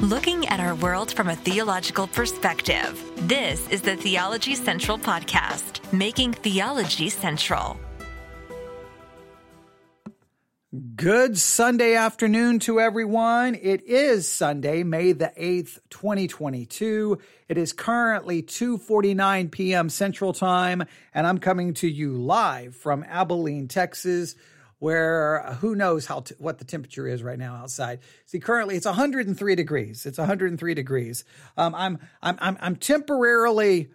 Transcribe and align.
looking 0.00 0.48
at 0.48 0.60
our 0.60 0.74
world 0.76 1.12
from 1.12 1.28
a 1.28 1.36
theological 1.36 2.06
perspective. 2.06 3.04
This 3.28 3.68
is 3.68 3.82
the 3.82 3.96
Theology 3.96 4.54
Central 4.54 4.96
Podcast, 4.96 5.92
making 5.92 6.32
theology 6.32 7.10
central. 7.10 7.78
Good 10.96 11.36
Sunday 11.36 11.96
afternoon 11.96 12.60
to 12.60 12.80
everyone. 12.80 13.54
It 13.54 13.82
is 13.82 14.26
Sunday, 14.26 14.84
May 14.84 15.12
the 15.12 15.32
8th, 15.38 15.80
2022. 15.90 17.18
It 17.48 17.58
is 17.58 17.74
currently 17.74 18.42
2:49 18.42 19.50
p.m. 19.50 19.90
Central 19.90 20.32
Time, 20.32 20.84
and 21.12 21.26
I'm 21.26 21.38
coming 21.38 21.74
to 21.74 21.88
you 21.88 22.12
live 22.12 22.74
from 22.74 23.04
Abilene, 23.06 23.68
Texas, 23.68 24.34
where 24.80 25.46
uh, 25.46 25.54
who 25.54 25.76
knows 25.76 26.06
how 26.06 26.20
t- 26.20 26.34
what 26.38 26.58
the 26.58 26.64
temperature 26.64 27.06
is 27.06 27.22
right 27.22 27.38
now 27.38 27.54
outside. 27.54 28.00
See, 28.26 28.40
currently 28.40 28.74
it's 28.76 28.86
103 28.86 29.54
degrees. 29.54 30.04
It's 30.04 30.18
103 30.18 30.74
degrees. 30.74 31.24
Um, 31.56 31.74
I'm 31.76 31.98
I'm 32.20 32.36
I'm 32.40 32.58
I'm 32.60 32.76
temporarily 32.76 33.90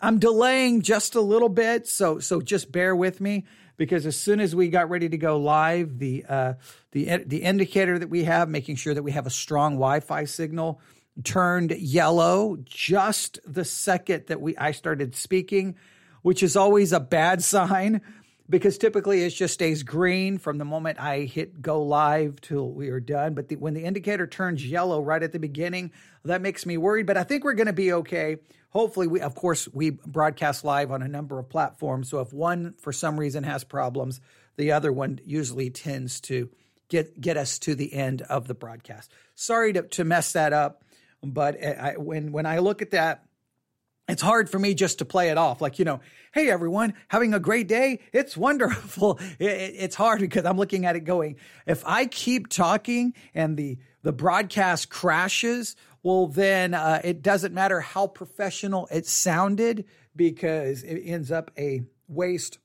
I'm 0.00 0.18
delaying 0.18 0.82
just 0.82 1.14
a 1.14 1.20
little 1.20 1.48
bit, 1.48 1.88
so 1.88 2.20
so 2.20 2.40
just 2.40 2.70
bear 2.70 2.94
with 2.94 3.20
me 3.20 3.46
because 3.78 4.06
as 4.06 4.18
soon 4.18 4.40
as 4.40 4.54
we 4.54 4.68
got 4.68 4.90
ready 4.90 5.08
to 5.08 5.18
go 5.18 5.38
live, 5.38 5.98
the 5.98 6.24
uh, 6.28 6.54
the 6.92 7.24
the 7.26 7.42
indicator 7.42 7.98
that 7.98 8.10
we 8.10 8.24
have, 8.24 8.48
making 8.48 8.76
sure 8.76 8.94
that 8.94 9.02
we 9.02 9.12
have 9.12 9.26
a 9.26 9.30
strong 9.30 9.74
Wi-Fi 9.74 10.24
signal, 10.24 10.80
turned 11.24 11.70
yellow 11.70 12.58
just 12.64 13.38
the 13.46 13.64
second 13.64 14.26
that 14.26 14.42
we 14.42 14.54
I 14.58 14.72
started 14.72 15.16
speaking, 15.16 15.76
which 16.20 16.42
is 16.42 16.54
always 16.54 16.92
a 16.92 17.00
bad 17.00 17.42
sign 17.42 18.02
because 18.48 18.78
typically 18.78 19.22
it 19.22 19.30
just 19.30 19.54
stays 19.54 19.82
green 19.82 20.38
from 20.38 20.58
the 20.58 20.64
moment 20.64 21.00
I 21.00 21.20
hit 21.20 21.60
go 21.60 21.82
live 21.82 22.40
till 22.40 22.70
we 22.70 22.88
are 22.90 23.00
done. 23.00 23.34
But 23.34 23.48
the, 23.48 23.56
when 23.56 23.74
the 23.74 23.84
indicator 23.84 24.26
turns 24.26 24.64
yellow 24.64 25.02
right 25.02 25.22
at 25.22 25.32
the 25.32 25.38
beginning, 25.38 25.92
that 26.24 26.40
makes 26.40 26.64
me 26.64 26.76
worried. 26.76 27.06
But 27.06 27.16
I 27.16 27.24
think 27.24 27.44
we're 27.44 27.54
going 27.54 27.66
to 27.66 27.72
be 27.72 27.92
okay. 27.92 28.36
Hopefully, 28.70 29.06
we 29.06 29.20
of 29.20 29.34
course 29.34 29.68
we 29.72 29.90
broadcast 29.90 30.64
live 30.64 30.90
on 30.90 31.02
a 31.02 31.08
number 31.08 31.38
of 31.38 31.48
platforms. 31.48 32.10
So 32.10 32.20
if 32.20 32.32
one 32.32 32.74
for 32.80 32.92
some 32.92 33.18
reason 33.18 33.44
has 33.44 33.64
problems, 33.64 34.20
the 34.56 34.72
other 34.72 34.92
one 34.92 35.20
usually 35.24 35.70
tends 35.70 36.20
to 36.22 36.50
get 36.88 37.20
get 37.20 37.36
us 37.36 37.58
to 37.60 37.74
the 37.74 37.92
end 37.92 38.22
of 38.22 38.46
the 38.46 38.54
broadcast. 38.54 39.10
Sorry 39.34 39.72
to, 39.72 39.82
to 39.82 40.04
mess 40.04 40.32
that 40.32 40.52
up, 40.52 40.84
but 41.22 41.56
eh, 41.58 41.74
I, 41.78 41.96
when 41.96 42.32
when 42.32 42.46
I 42.46 42.58
look 42.58 42.82
at 42.82 42.92
that 42.92 43.25
it's 44.08 44.22
hard 44.22 44.48
for 44.48 44.58
me 44.58 44.74
just 44.74 44.98
to 44.98 45.04
play 45.04 45.30
it 45.30 45.38
off. 45.38 45.60
Like 45.60 45.78
you 45.78 45.84
know 45.84 46.00
hey 46.32 46.50
everyone 46.50 46.94
having 47.08 47.34
a 47.34 47.40
great 47.40 47.68
day? 47.68 48.00
It's 48.12 48.36
wonderful. 48.46 49.18
It's 49.38 49.94
hard 49.94 50.20
because 50.20 50.44
i'm 50.44 50.58
looking 50.58 50.86
at 50.86 50.96
it 50.96 51.00
going 51.00 51.36
if 51.66 51.82
i 51.86 52.06
keep 52.06 52.48
talking 52.48 53.14
and 53.34 53.56
the 53.56 53.78
the 54.02 54.12
broadcast 54.12 54.88
crashes 54.90 55.76
well 56.02 56.26
then 56.26 56.74
uh, 56.74 57.00
it 57.02 57.22
doesn't 57.22 57.54
matter 57.54 57.80
how 57.80 58.06
professional 58.06 58.86
it 58.90 59.06
sounded 59.06 59.84
because 60.14 60.82
it 60.82 61.02
ends 61.02 61.32
up 61.32 61.50
a 61.58 61.82
waste 62.08 62.58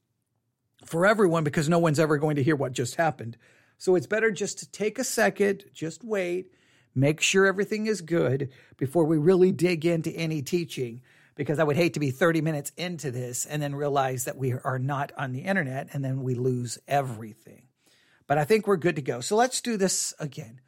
for 0.85 1.05
everyone 1.05 1.43
because 1.43 1.69
no 1.69 1.79
one's 1.79 1.99
ever 1.99 2.17
going 2.17 2.35
to 2.35 2.43
hear 2.43 2.55
what 2.55 2.71
just 2.71 2.95
happened. 2.95 3.37
So 3.77 3.95
it's 3.95 4.07
better 4.07 4.31
just 4.31 4.59
to 4.59 4.71
take 4.71 4.99
a 4.99 5.03
second 5.03 5.65
just 5.73 6.03
wait 6.03 6.51
make 6.93 7.21
sure 7.21 7.45
everything 7.45 7.87
is 7.87 8.01
good 8.01 8.49
before 8.77 9.05
we 9.05 9.17
really 9.17 9.51
dig 9.51 9.85
into 9.85 10.11
any 10.11 10.41
teaching 10.41 11.01
because 11.35 11.59
I 11.59 11.63
would 11.63 11.75
hate 11.75 11.93
to 11.95 11.99
be 11.99 12.11
30 12.11 12.41
minutes 12.41 12.71
into 12.77 13.11
this 13.11 13.45
and 13.45 13.61
then 13.61 13.75
realize 13.75 14.25
that 14.25 14.37
we 14.37 14.53
are 14.53 14.79
not 14.79 15.11
on 15.17 15.31
the 15.31 15.41
internet 15.41 15.89
and 15.93 16.03
then 16.03 16.23
we 16.23 16.35
lose 16.35 16.77
everything. 16.87 17.63
But 18.27 18.37
I 18.37 18.43
think 18.43 18.67
we're 18.67 18.77
good 18.77 18.95
to 18.95 19.01
go. 19.01 19.21
So 19.21 19.35
let's 19.35 19.61
do 19.61 19.77
this 19.77 20.13
again. 20.19 20.61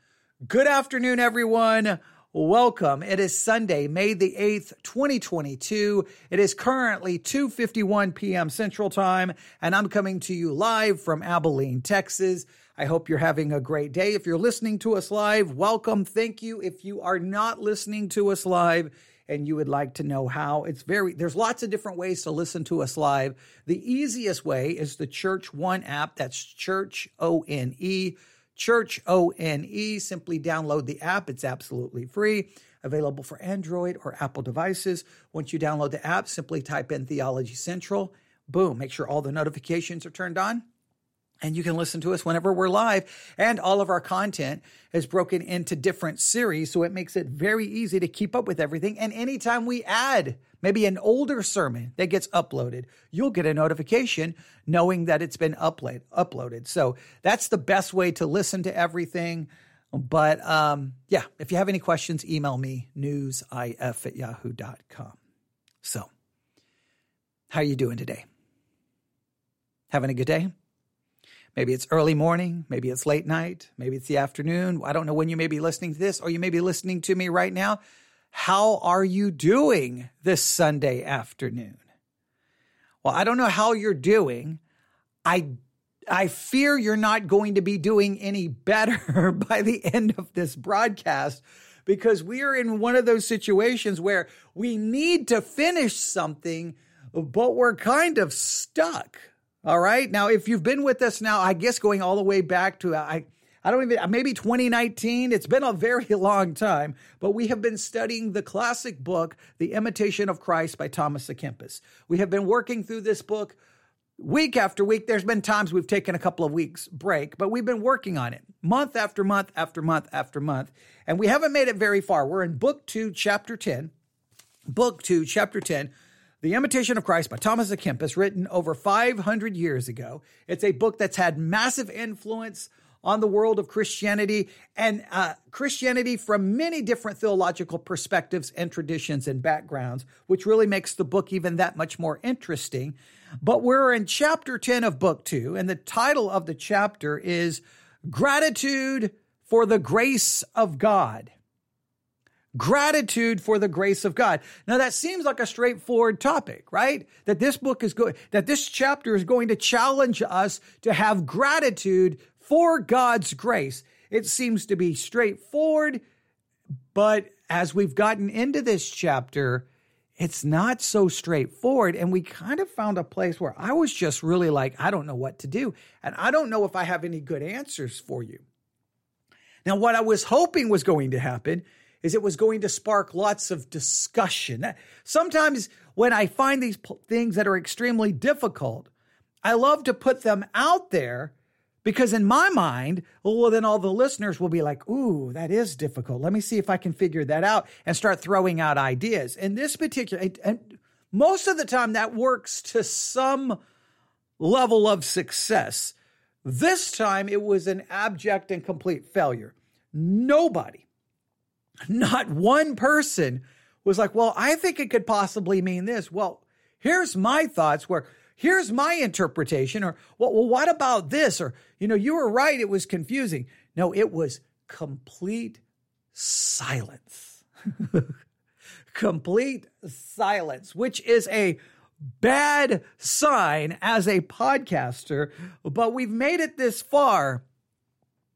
Good 0.48 0.68
afternoon, 0.68 1.20
everyone. 1.20 2.00
Welcome. 2.36 3.04
It 3.04 3.20
is 3.20 3.38
Sunday, 3.38 3.88
May 3.88 4.16
the 4.16 4.36
8th, 4.38 4.74
2022. 4.82 6.04
It 6.32 6.40
is 6.40 6.56
currently 6.56 7.20
2:51 7.20 8.16
p.m. 8.16 8.50
Central 8.50 8.90
Time, 8.90 9.34
and 9.62 9.76
I'm 9.76 9.88
coming 9.88 10.20
to 10.22 10.34
you 10.34 10.52
live 10.52 11.00
from 11.00 11.22
Abilene, 11.22 11.82
Texas. 11.82 12.48
I 12.76 12.86
hope 12.86 13.08
you're 13.08 13.20
having 13.20 13.54
a 13.54 13.62
great 13.62 13.92
day. 13.92 14.16
If 14.16 14.26
you're 14.26 14.40
listening 14.40 14.80
to 14.80 14.96
us 14.98 15.12
live, 15.12 15.52
welcome. 15.52 16.06
Thank 16.06 16.42
you. 16.42 16.60
If 16.60 16.84
you 16.84 17.02
are 17.02 17.20
not 17.20 17.62
listening 17.62 18.10
to 18.10 18.32
us 18.32 18.48
live, 18.48 18.90
and 19.28 19.48
you 19.48 19.56
would 19.56 19.70
like 19.70 19.96
to 19.96 20.04
know 20.04 20.28
how, 20.28 20.64
it's 20.64 20.84
very, 20.84 21.14
there's 21.14 21.36
lots 21.36 21.64
of 21.64 21.70
different 21.70 21.98
ways 21.98 22.24
to 22.24 22.32
listen 22.32 22.64
to 22.66 22.82
us 22.82 22.98
live. 22.98 23.36
The 23.66 23.92
easiest 23.92 24.46
way 24.46 24.72
is 24.72 24.98
the 24.98 25.08
Church 25.08 25.54
One 25.54 25.84
app. 25.84 26.16
That's 26.16 26.44
Church 26.44 27.08
O 27.20 27.44
N 27.48 27.76
E. 27.78 28.18
Church 28.56 29.02
O 29.08 29.34
N 29.38 29.66
E. 29.68 30.00
Simply 30.00 30.40
download 30.40 30.86
the 30.86 31.02
app. 31.02 31.30
It's 31.30 31.44
absolutely 31.44 32.06
free, 32.06 32.50
available 32.84 33.24
for 33.24 33.42
Android 33.42 33.98
or 34.04 34.18
Apple 34.20 34.44
devices. 34.44 35.06
Once 35.32 35.54
you 35.54 35.60
download 35.60 35.92
the 35.92 36.06
app, 36.06 36.28
simply 36.28 36.62
type 36.62 36.92
in 36.92 37.06
Theology 37.06 37.56
Central. 37.56 38.14
Boom, 38.50 38.78
make 38.78 38.92
sure 38.92 39.08
all 39.08 39.22
the 39.22 39.32
notifications 39.32 40.06
are 40.06 40.12
turned 40.12 40.38
on 40.38 40.64
and 41.44 41.58
you 41.58 41.62
can 41.62 41.76
listen 41.76 42.02
to 42.02 42.14
us 42.14 42.26
whenever 42.26 42.52
we're 42.54 42.70
live. 42.70 43.34
And 43.38 43.60
all 43.60 43.82
of 43.82 43.90
our 43.90 44.02
content 44.02 44.64
is 44.94 45.06
broken 45.06 45.42
into 45.42 45.76
different 45.76 46.22
series. 46.22 46.72
So 46.72 46.84
it 46.84 46.94
makes 46.94 47.16
it 47.16 47.28
very 47.28 47.68
easy 47.68 48.00
to 48.00 48.08
keep 48.08 48.36
up 48.36 48.48
with 48.48 48.62
everything. 48.62 48.98
And 48.98 49.12
anytime 49.12 49.66
we 49.66 49.84
add 49.84 50.38
maybe 50.62 50.86
an 50.86 50.98
older 50.98 51.44
sermon 51.44 51.94
that 51.98 52.08
gets 52.08 52.28
uploaded, 52.30 52.86
you'll 53.12 53.30
get 53.30 53.46
a 53.46 53.54
notification 53.54 54.36
knowing 54.66 55.06
that 55.06 55.22
it's 55.22 55.38
been 55.38 55.54
upload, 55.56 56.02
uploaded. 56.18 56.68
So 56.68 56.96
that's 57.22 57.50
the 57.50 57.58
best 57.58 57.94
way 57.94 58.14
to 58.14 58.26
listen 58.26 58.64
to 58.64 58.76
everything. 58.76 59.50
But 59.92 60.44
um, 60.48 60.94
yeah, 61.10 61.24
if 61.38 61.52
you 61.52 61.58
have 61.58 61.70
any 61.70 61.80
questions, 61.80 62.26
email 62.26 62.58
me 62.58 62.90
newsif 62.98 64.06
at 64.06 64.16
yahoo.com. 64.16 65.18
So, 65.84 66.10
how 67.50 67.60
are 67.60 67.64
you 67.64 67.76
doing 67.76 67.98
today? 67.98 68.26
Having 69.90 70.10
a 70.10 70.14
good 70.16 70.26
day? 70.26 70.52
Maybe 71.56 71.74
it's 71.74 71.88
early 71.92 72.16
morning, 72.16 72.66
maybe 72.68 72.90
it's 72.90 73.06
late 73.06 73.28
night, 73.28 73.70
maybe 73.78 73.96
it's 73.96 74.08
the 74.08 74.18
afternoon. 74.18 74.82
I 74.84 74.92
don't 74.92 75.06
know 75.06 75.14
when 75.14 75.30
you 75.30 75.38
may 75.38 75.48
be 75.48 75.60
listening 75.60 75.94
to 75.94 76.00
this, 76.00 76.20
or 76.20 76.30
you 76.30 76.40
may 76.40 76.50
be 76.50 76.62
listening 76.62 77.02
to 77.02 77.16
me 77.16 77.30
right 77.30 77.54
now. 77.54 77.80
How 78.32 78.78
are 78.78 79.04
you 79.04 79.30
doing 79.30 80.10
this 80.24 80.42
Sunday 80.42 81.04
afternoon? 81.04 81.78
Well, 83.04 83.14
I 83.14 83.24
don't 83.24 83.38
know 83.38 83.50
how 83.50 83.74
you're 83.74 83.94
doing. 83.94 84.60
I 85.24 85.50
I 86.10 86.28
fear 86.28 86.78
you're 86.78 86.98
not 86.98 87.28
going 87.28 87.56
to 87.56 87.62
be 87.62 87.78
doing 87.78 88.20
any 88.20 88.48
better 88.48 89.32
by 89.48 89.62
the 89.62 89.86
end 89.86 90.16
of 90.18 90.34
this 90.34 90.56
broadcast 90.56 91.42
because 91.86 92.24
we 92.24 92.42
are 92.42 92.56
in 92.56 92.80
one 92.80 92.96
of 92.96 93.06
those 93.06 93.28
situations 93.28 94.02
where 94.02 94.28
we 94.56 94.78
need 94.78 95.28
to 95.30 95.42
finish 95.42 95.96
something, 95.96 96.76
but 97.14 97.56
we're 97.56 97.76
kind 97.76 98.18
of 98.18 98.34
stuck. 98.34 99.18
All 99.66 99.80
right. 99.80 100.12
Now, 100.12 100.28
if 100.28 100.50
you've 100.50 100.64
been 100.64 100.84
with 100.84 101.02
us 101.02 101.22
now, 101.22 101.40
I 101.40 101.54
guess 101.54 101.80
going 101.80 102.02
all 102.02 102.18
the 102.18 102.24
way 102.24 102.42
back 102.42 102.80
to 102.80 102.96
I, 102.96 103.26
I 103.64 103.72
don't 103.72 103.90
even 103.90 104.12
maybe 104.12 104.34
2019. 104.34 105.32
It's 105.32 105.48
been 105.48 105.64
a 105.64 105.72
very 105.72 106.06
long 106.10 106.54
time, 106.54 106.96
but 107.22 107.32
we 107.32 107.48
have 107.48 107.62
been 107.62 107.78
studying 107.78 108.34
the 108.34 108.42
classic 108.42 109.00
book, 109.00 109.38
The 109.60 109.72
Imitation 109.72 110.28
of 110.28 110.42
Christ 110.42 110.78
by 110.78 110.90
Thomas 110.90 111.30
à 111.30 111.36
Kempis. 111.36 111.80
We 112.10 112.18
have 112.18 112.30
been 112.30 112.46
working 112.46 112.84
through 112.84 113.02
this 113.02 113.22
book 113.22 113.56
week 114.18 114.58
after 114.58 114.84
week. 114.84 115.08
There's 115.08 115.24
been 115.24 115.42
times 115.42 115.72
we've 115.72 115.88
taken 115.88 116.14
a 116.14 116.20
couple 116.20 116.46
of 116.46 116.52
weeks 116.52 116.90
break, 116.90 117.38
but 117.38 117.50
we've 117.50 117.64
been 117.64 117.82
working 117.82 118.18
on 118.18 118.34
it 118.34 118.42
month 118.62 118.98
after 118.98 119.24
month 119.24 119.54
after 119.56 119.82
month 119.82 120.10
after 120.12 120.42
month, 120.42 120.74
and 121.08 121.18
we 121.18 121.28
haven't 121.28 121.54
made 121.54 121.70
it 121.70 121.78
very 121.78 122.02
far. 122.02 122.28
We're 122.28 122.44
in 122.44 122.58
book 122.58 122.86
2, 122.88 123.12
chapter 123.12 123.56
10. 123.56 123.92
Book 124.68 125.04
2, 125.04 125.26
chapter 125.26 125.62
10 125.62 125.92
the 126.44 126.56
Imitation 126.56 126.98
of 126.98 127.06
Christ 127.06 127.30
by 127.30 127.38
Thomas 127.38 127.72
à 127.72 127.78
Kempis, 127.78 128.18
written 128.18 128.48
over 128.50 128.76
500 128.76 129.56
years 129.56 129.88
ago. 129.88 130.22
It's 130.46 130.66
a 130.66 130.74
book 130.74 130.98
that's 130.98 131.16
had 131.16 131.38
massive 131.38 131.90
influence 131.90 132.70
on 133.02 133.22
the 133.22 133.28
world 133.28 133.60
of 133.60 133.70
Christianity 133.70 134.50
and 134.76 135.06
uh, 135.10 135.36
Christianity 135.52 136.18
from 136.18 136.58
many 136.58 136.82
different 136.82 137.18
theological 137.18 137.80
perspectives 137.80 138.52
and 138.58 138.70
traditions 138.70 139.26
and 139.26 139.42
backgrounds, 139.42 140.04
which 140.28 140.46
really 140.46 140.68
makes 140.68 140.94
the 140.94 141.06
book 141.06 141.32
even 141.32 141.56
that 141.56 141.78
much 141.78 141.98
more 141.98 142.20
interesting. 142.24 142.96
But 143.42 143.64
we're 143.64 143.94
in 143.94 144.06
chapter 144.06 144.58
10 144.58 144.84
of 144.84 145.00
book 145.00 145.24
two, 145.24 145.56
and 145.56 145.70
the 145.70 145.76
title 145.76 146.30
of 146.30 146.46
the 146.46 146.54
chapter 146.54 147.18
is 147.18 147.62
Gratitude 148.10 149.12
for 149.46 149.66
the 149.66 149.80
Grace 149.80 150.44
of 150.56 150.78
God 150.78 151.32
gratitude 152.58 153.42
for 153.42 153.58
the 153.58 153.68
grace 153.68 154.06
of 154.06 154.16
God. 154.16 154.42
Now 154.68 154.78
that 154.78 154.94
seems 154.94 155.26
like 155.26 155.40
a 155.40 155.46
straightforward 155.46 156.20
topic, 156.20 156.72
right? 156.72 157.08
That 157.26 157.40
this 157.40 157.58
book 157.58 157.84
is 157.84 157.94
going, 157.94 158.16
that 158.32 158.46
this 158.46 158.68
chapter 158.68 159.16
is 159.16 159.24
going 159.24 159.48
to 159.48 159.56
challenge 159.56 160.22
us 160.22 160.60
to 160.82 160.94
have 160.94 161.26
gratitude 161.26 162.20
for 162.40 162.80
God's 162.80 163.34
grace. 163.34 163.84
It 164.10 164.26
seems 164.26 164.68
to 164.68 164.76
be 164.76 164.94
straightforward, 164.94 166.02
but 166.94 167.30
as 167.50 167.74
we've 167.74 167.96
gotten 167.96 168.30
into 168.30 168.62
this 168.62 168.90
chapter, 168.90 169.68
it's 170.16 170.44
not 170.44 170.82
so 170.82 171.08
straightforward. 171.08 171.96
And 171.96 172.12
we 172.12 172.22
kind 172.22 172.60
of 172.60 172.70
found 172.70 172.98
a 172.98 173.04
place 173.04 173.40
where 173.40 173.56
I 173.58 173.74
was 173.74 173.92
just 173.92 174.22
really 174.22 174.50
like, 174.50 174.80
I 174.80 174.92
don't 174.92 175.08
know 175.08 175.16
what 175.16 175.40
to 175.40 175.48
do. 175.48 175.74
And 176.04 176.14
I 176.16 176.32
don't 176.32 176.50
know 176.50 176.66
if 176.66 176.76
I 176.76 176.84
have 176.84 177.04
any 177.04 177.20
good 177.20 177.42
answers 177.42 178.00
for 178.00 178.22
you. 178.22 178.40
Now, 179.66 179.76
what 179.76 179.96
I 179.96 180.02
was 180.02 180.24
hoping 180.24 180.70
was 180.70 180.84
going 180.84 181.12
to 181.12 181.20
happen 181.20 181.64
is 182.04 182.14
it 182.14 182.22
was 182.22 182.36
going 182.36 182.62
to 182.62 182.70
spark 182.70 183.14
lots 183.14 183.50
of 183.50 183.70
discussion. 183.70 184.74
Sometimes 185.04 185.70
when 185.96 186.14
I 186.14 186.28
find 186.28 186.62
these 186.62 186.78
things 187.08 187.36
that 187.36 187.48
are 187.48 187.58
extremely 187.58 188.12
difficult, 188.12 188.90
I 189.44 189.54
love 189.54 189.86
to 189.86 189.94
put 189.94 190.22
them 190.22 190.46
out 190.54 190.92
there 190.92 191.34
because 191.84 192.14
in 192.14 192.26
my 192.26 192.50
mind, 192.50 193.04
well, 193.24 193.50
then 193.50 193.66
all 193.66 193.80
the 193.80 193.92
listeners 193.92 194.40
will 194.40 194.50
be 194.50 194.62
like, 194.62 194.88
ooh, 194.88 195.34
that 195.34 195.52
is 195.52 195.76
difficult. 195.76 196.22
Let 196.22 196.32
me 196.32 196.42
see 196.42 196.58
if 196.58 196.70
I 196.70 196.78
can 196.78 196.94
figure 196.94 197.26
that 197.26 197.44
out 197.44 197.68
and 197.86 197.98
start 197.98 198.22
throwing 198.22 198.62
out 198.62 198.78
ideas. 198.78 199.36
In 199.36 199.56
this 199.56 199.76
particular, 199.76 200.30
and 200.44 200.78
most 201.12 201.48
of 201.48 201.58
the 201.58 201.66
time 201.66 201.94
that 201.94 202.16
works 202.16 202.62
to 202.62 202.84
some 202.84 203.60
level 204.40 204.88
of 204.88 205.06
success. 205.06 205.94
This 206.44 206.92
time 206.92 207.30
it 207.30 207.42
was 207.42 207.68
an 207.68 207.84
abject 207.90 208.52
and 208.52 208.64
complete 208.64 209.06
failure. 209.06 209.56
Nobody, 209.94 210.88
not 211.90 212.30
one 212.30 212.76
person 212.76 213.42
was 213.84 213.98
like, 213.98 214.16
well, 214.16 214.34
I 214.38 214.56
think 214.56 214.80
it 214.80 214.90
could 214.90 215.06
possibly 215.06 215.62
mean 215.62 215.86
this. 215.86 216.12
Well, 216.12 216.44
here's 216.80 217.16
my 217.16 217.48
thoughts 217.48 217.90
where 217.90 218.06
here's 218.36 218.72
my 218.72 218.96
interpretation 218.96 219.84
or 219.84 219.96
well, 220.18 220.34
well 220.34 220.48
what 220.48 220.70
about 220.70 221.10
this? 221.10 221.40
Or 221.42 221.54
you 221.80 221.88
know 221.88 221.96
you 221.96 222.16
were 222.16 222.30
right. 222.30 222.60
It 222.60 222.70
was 222.70 222.86
confusing. 222.86 223.48
No 223.76 223.94
it 223.94 224.12
was 224.12 224.42
complete 224.68 225.60
silence. 226.14 227.44
Complete 228.94 229.70
silence 229.88 230.76
which 230.76 231.02
is 231.02 231.28
a 231.32 231.58
bad 232.22 232.84
sign 232.98 233.78
as 233.82 234.08
a 234.08 234.20
podcaster 234.20 235.32
but 235.64 235.94
we've 235.94 236.10
made 236.10 236.40
it 236.40 236.58
this 236.58 236.84
far 236.84 237.44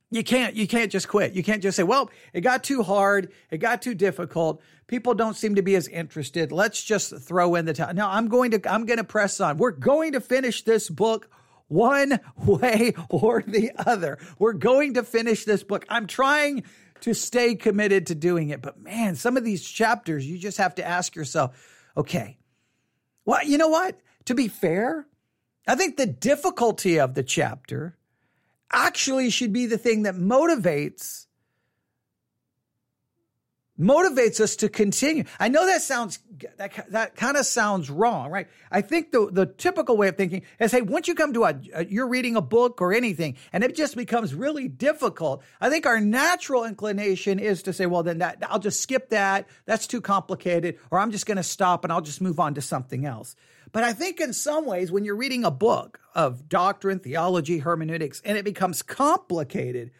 you 0.09 0.23
can't 0.23 0.55
you 0.55 0.67
can't 0.67 0.91
just 0.91 1.07
quit. 1.07 1.33
You 1.33 1.43
can't 1.43 1.61
just 1.61 1.75
say 1.75 1.83
well 1.83 2.09
it 2.33 2.41
got 2.41 2.63
too 2.63 2.83
hard. 2.83 3.31
It 3.51 3.57
got 3.57 3.81
too 3.81 3.93
difficult. 3.93 4.61
People 4.87 5.13
don't 5.13 5.35
seem 5.35 5.55
to 5.55 5.61
be 5.61 5.75
as 5.75 5.87
interested. 5.87 6.51
Let's 6.51 6.81
just 6.81 7.17
throw 7.19 7.55
in 7.55 7.65
the 7.65 7.73
towel. 7.73 7.93
Now 7.93 8.09
i'm 8.09 8.27
going 8.27 8.51
to 8.51 8.71
i'm 8.71 8.85
going 8.85 8.97
to 8.97 9.03
press 9.03 9.41
on. 9.41 9.57
We're 9.57 9.71
going 9.71 10.13
to 10.13 10.21
finish 10.21 10.63
this 10.63 10.89
book 10.89 11.29
one 11.67 12.19
way 12.37 12.93
or 13.09 13.43
the 13.45 13.71
other. 13.77 14.17
We're 14.39 14.53
going 14.53 14.93
to 14.93 15.03
finish 15.03 15.43
this 15.43 15.63
book. 15.63 15.85
I'm 15.89 16.07
trying 16.07 16.63
to 17.01 17.13
stay 17.13 17.55
committed 17.55 18.07
to 18.07 18.15
doing 18.15 18.49
it. 18.49 18.61
But 18.61 18.79
man 18.79 19.15
some 19.15 19.35
of 19.35 19.43
these 19.43 19.67
chapters 19.67 20.25
you 20.25 20.37
just 20.37 20.57
have 20.57 20.75
to 20.75 20.87
ask 20.87 21.15
yourself 21.15 21.89
okay 21.97 22.37
well 23.25 23.43
you 23.43 23.57
know 23.57 23.69
what? 23.69 23.99
To 24.25 24.35
be 24.35 24.47
fair 24.47 25.05
i 25.67 25.75
think 25.75 25.97
the 25.97 26.05
difficulty 26.05 26.97
of 26.97 27.13
the 27.13 27.23
chapter 27.23 27.96
actually 28.71 29.29
should 29.29 29.53
be 29.53 29.65
the 29.65 29.77
thing 29.77 30.03
that 30.03 30.15
motivates 30.15 31.27
motivates 33.79 34.39
us 34.39 34.55
to 34.57 34.69
continue. 34.69 35.23
I 35.39 35.49
know 35.49 35.65
that 35.65 35.81
sounds 35.81 36.19
that 36.57 36.91
that 36.91 37.15
kind 37.15 37.37
of 37.37 37.45
sounds 37.45 37.89
wrong, 37.89 38.31
right? 38.31 38.47
I 38.71 38.81
think 38.81 39.11
the 39.11 39.29
the 39.31 39.45
typical 39.45 39.97
way 39.97 40.07
of 40.07 40.17
thinking 40.17 40.43
is, 40.59 40.71
hey, 40.71 40.81
once 40.81 41.07
you 41.07 41.15
come 41.15 41.33
to 41.33 41.45
a, 41.45 41.59
a, 41.73 41.85
you're 41.85 42.07
reading 42.07 42.35
a 42.35 42.41
book 42.41 42.81
or 42.81 42.93
anything, 42.93 43.37
and 43.53 43.63
it 43.63 43.75
just 43.75 43.95
becomes 43.95 44.33
really 44.33 44.67
difficult. 44.67 45.43
I 45.61 45.69
think 45.69 45.85
our 45.85 45.99
natural 45.99 46.65
inclination 46.65 47.39
is 47.39 47.63
to 47.63 47.73
say, 47.73 47.85
well, 47.85 48.03
then 48.03 48.19
that 48.19 48.37
I'll 48.47 48.59
just 48.59 48.81
skip 48.81 49.09
that. 49.09 49.47
That's 49.65 49.87
too 49.87 50.01
complicated, 50.01 50.79
or 50.91 50.99
I'm 50.99 51.11
just 51.11 51.25
going 51.25 51.37
to 51.37 51.43
stop 51.43 51.83
and 51.83 51.93
I'll 51.93 52.01
just 52.01 52.21
move 52.21 52.39
on 52.39 52.55
to 52.55 52.61
something 52.61 53.05
else. 53.05 53.35
But 53.71 53.83
I 53.83 53.93
think 53.93 54.19
in 54.19 54.33
some 54.33 54.65
ways, 54.65 54.91
when 54.91 55.03
you're 55.03 55.15
reading 55.15 55.43
a 55.43 55.51
book 55.51 55.99
of 56.15 56.47
doctrine, 56.49 56.99
theology, 56.99 57.59
hermeneutics, 57.59 58.21
and 58.23 58.37
it 58.37 58.45
becomes 58.45 58.81
complicated, 58.81 59.91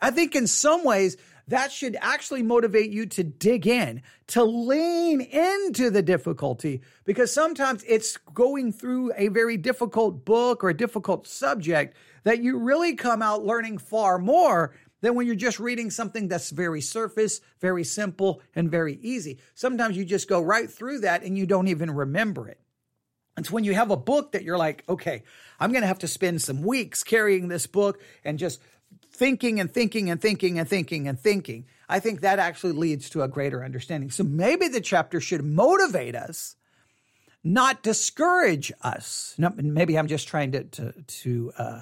I 0.00 0.10
think 0.10 0.34
in 0.34 0.46
some 0.46 0.84
ways 0.84 1.16
that 1.48 1.70
should 1.70 1.96
actually 2.00 2.42
motivate 2.42 2.90
you 2.90 3.06
to 3.06 3.22
dig 3.22 3.66
in, 3.66 4.02
to 4.28 4.42
lean 4.42 5.20
into 5.20 5.90
the 5.90 6.02
difficulty, 6.02 6.82
because 7.04 7.32
sometimes 7.32 7.84
it's 7.86 8.16
going 8.34 8.72
through 8.72 9.12
a 9.16 9.28
very 9.28 9.56
difficult 9.56 10.24
book 10.24 10.64
or 10.64 10.70
a 10.70 10.76
difficult 10.76 11.28
subject 11.28 11.96
that 12.24 12.42
you 12.42 12.58
really 12.58 12.94
come 12.94 13.22
out 13.22 13.44
learning 13.44 13.78
far 13.78 14.18
more 14.18 14.74
than 15.02 15.14
when 15.14 15.26
you're 15.26 15.36
just 15.36 15.60
reading 15.60 15.90
something 15.90 16.26
that's 16.26 16.50
very 16.50 16.80
surface, 16.80 17.40
very 17.60 17.84
simple, 17.84 18.42
and 18.56 18.68
very 18.70 18.94
easy. 19.00 19.38
Sometimes 19.54 19.96
you 19.96 20.04
just 20.04 20.28
go 20.28 20.42
right 20.42 20.68
through 20.68 21.00
that 21.00 21.22
and 21.22 21.38
you 21.38 21.46
don't 21.46 21.68
even 21.68 21.92
remember 21.92 22.48
it. 22.48 22.58
It's 23.36 23.50
when 23.50 23.64
you 23.64 23.74
have 23.74 23.90
a 23.90 23.96
book 23.96 24.32
that 24.32 24.44
you're 24.44 24.56
like, 24.56 24.82
okay, 24.88 25.22
I'm 25.60 25.70
going 25.70 25.82
to 25.82 25.88
have 25.88 25.98
to 26.00 26.08
spend 26.08 26.40
some 26.40 26.62
weeks 26.62 27.04
carrying 27.04 27.48
this 27.48 27.66
book 27.66 28.00
and 28.24 28.38
just 28.38 28.60
thinking 29.10 29.60
and 29.60 29.70
thinking 29.72 30.10
and 30.10 30.20
thinking 30.20 30.58
and 30.58 30.68
thinking 30.68 31.06
and 31.06 31.18
thinking. 31.18 31.66
I 31.88 32.00
think 32.00 32.20
that 32.20 32.38
actually 32.38 32.72
leads 32.72 33.10
to 33.10 33.22
a 33.22 33.28
greater 33.28 33.64
understanding. 33.64 34.10
So 34.10 34.24
maybe 34.24 34.68
the 34.68 34.80
chapter 34.80 35.20
should 35.20 35.44
motivate 35.44 36.14
us, 36.14 36.56
not 37.44 37.82
discourage 37.82 38.72
us. 38.82 39.34
No, 39.38 39.52
maybe 39.54 39.98
I'm 39.98 40.08
just 40.08 40.28
trying 40.28 40.52
to, 40.52 40.64
to, 40.64 40.92
to 40.92 41.52
uh, 41.58 41.80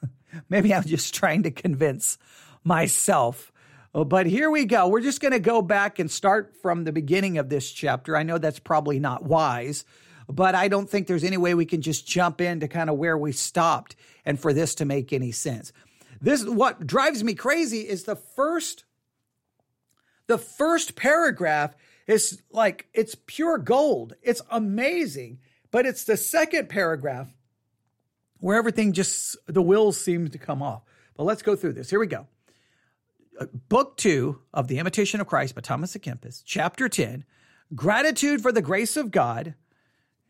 maybe 0.48 0.74
I'm 0.74 0.84
just 0.84 1.14
trying 1.14 1.42
to 1.44 1.50
convince 1.50 2.18
myself. 2.64 3.52
But 3.92 4.26
here 4.26 4.50
we 4.50 4.64
go. 4.64 4.88
We're 4.88 5.02
just 5.02 5.20
going 5.20 5.32
to 5.32 5.38
go 5.38 5.62
back 5.62 5.98
and 5.98 6.10
start 6.10 6.54
from 6.62 6.82
the 6.82 6.92
beginning 6.92 7.38
of 7.38 7.48
this 7.48 7.70
chapter. 7.70 8.16
I 8.16 8.24
know 8.24 8.38
that's 8.38 8.58
probably 8.58 8.98
not 8.98 9.22
wise 9.22 9.84
but 10.28 10.54
I 10.54 10.68
don't 10.68 10.88
think 10.88 11.06
there's 11.06 11.24
any 11.24 11.36
way 11.36 11.54
we 11.54 11.66
can 11.66 11.82
just 11.82 12.06
jump 12.06 12.40
into 12.40 12.68
kind 12.68 12.90
of 12.90 12.96
where 12.96 13.16
we 13.18 13.32
stopped 13.32 13.96
and 14.24 14.38
for 14.38 14.52
this 14.52 14.74
to 14.76 14.84
make 14.84 15.12
any 15.12 15.32
sense. 15.32 15.72
This 16.20 16.44
what 16.44 16.86
drives 16.86 17.22
me 17.22 17.34
crazy 17.34 17.80
is 17.80 18.04
the 18.04 18.16
first 18.16 18.84
the 20.26 20.38
first 20.38 20.96
paragraph 20.96 21.74
is 22.06 22.42
like 22.50 22.88
it's 22.94 23.14
pure 23.26 23.58
gold. 23.58 24.14
It's 24.22 24.42
amazing, 24.50 25.40
but 25.70 25.86
it's 25.86 26.04
the 26.04 26.16
second 26.16 26.68
paragraph 26.68 27.28
where 28.38 28.56
everything 28.56 28.92
just 28.92 29.36
the 29.46 29.62
wheels 29.62 29.98
seem 29.98 30.28
to 30.28 30.38
come 30.38 30.62
off. 30.62 30.82
But 31.16 31.24
let's 31.24 31.42
go 31.42 31.56
through 31.56 31.74
this. 31.74 31.90
Here 31.90 32.00
we 32.00 32.06
go. 32.06 32.26
Uh, 33.38 33.46
book 33.68 33.96
2 33.96 34.38
of 34.52 34.68
The 34.68 34.78
Imitation 34.78 35.20
of 35.20 35.26
Christ 35.26 35.54
by 35.54 35.60
Thomas 35.60 35.96
à 35.96 36.00
Kempis, 36.00 36.42
chapter 36.44 36.88
10, 36.88 37.24
Gratitude 37.74 38.40
for 38.40 38.52
the 38.52 38.62
Grace 38.62 38.96
of 38.96 39.10
God, 39.10 39.54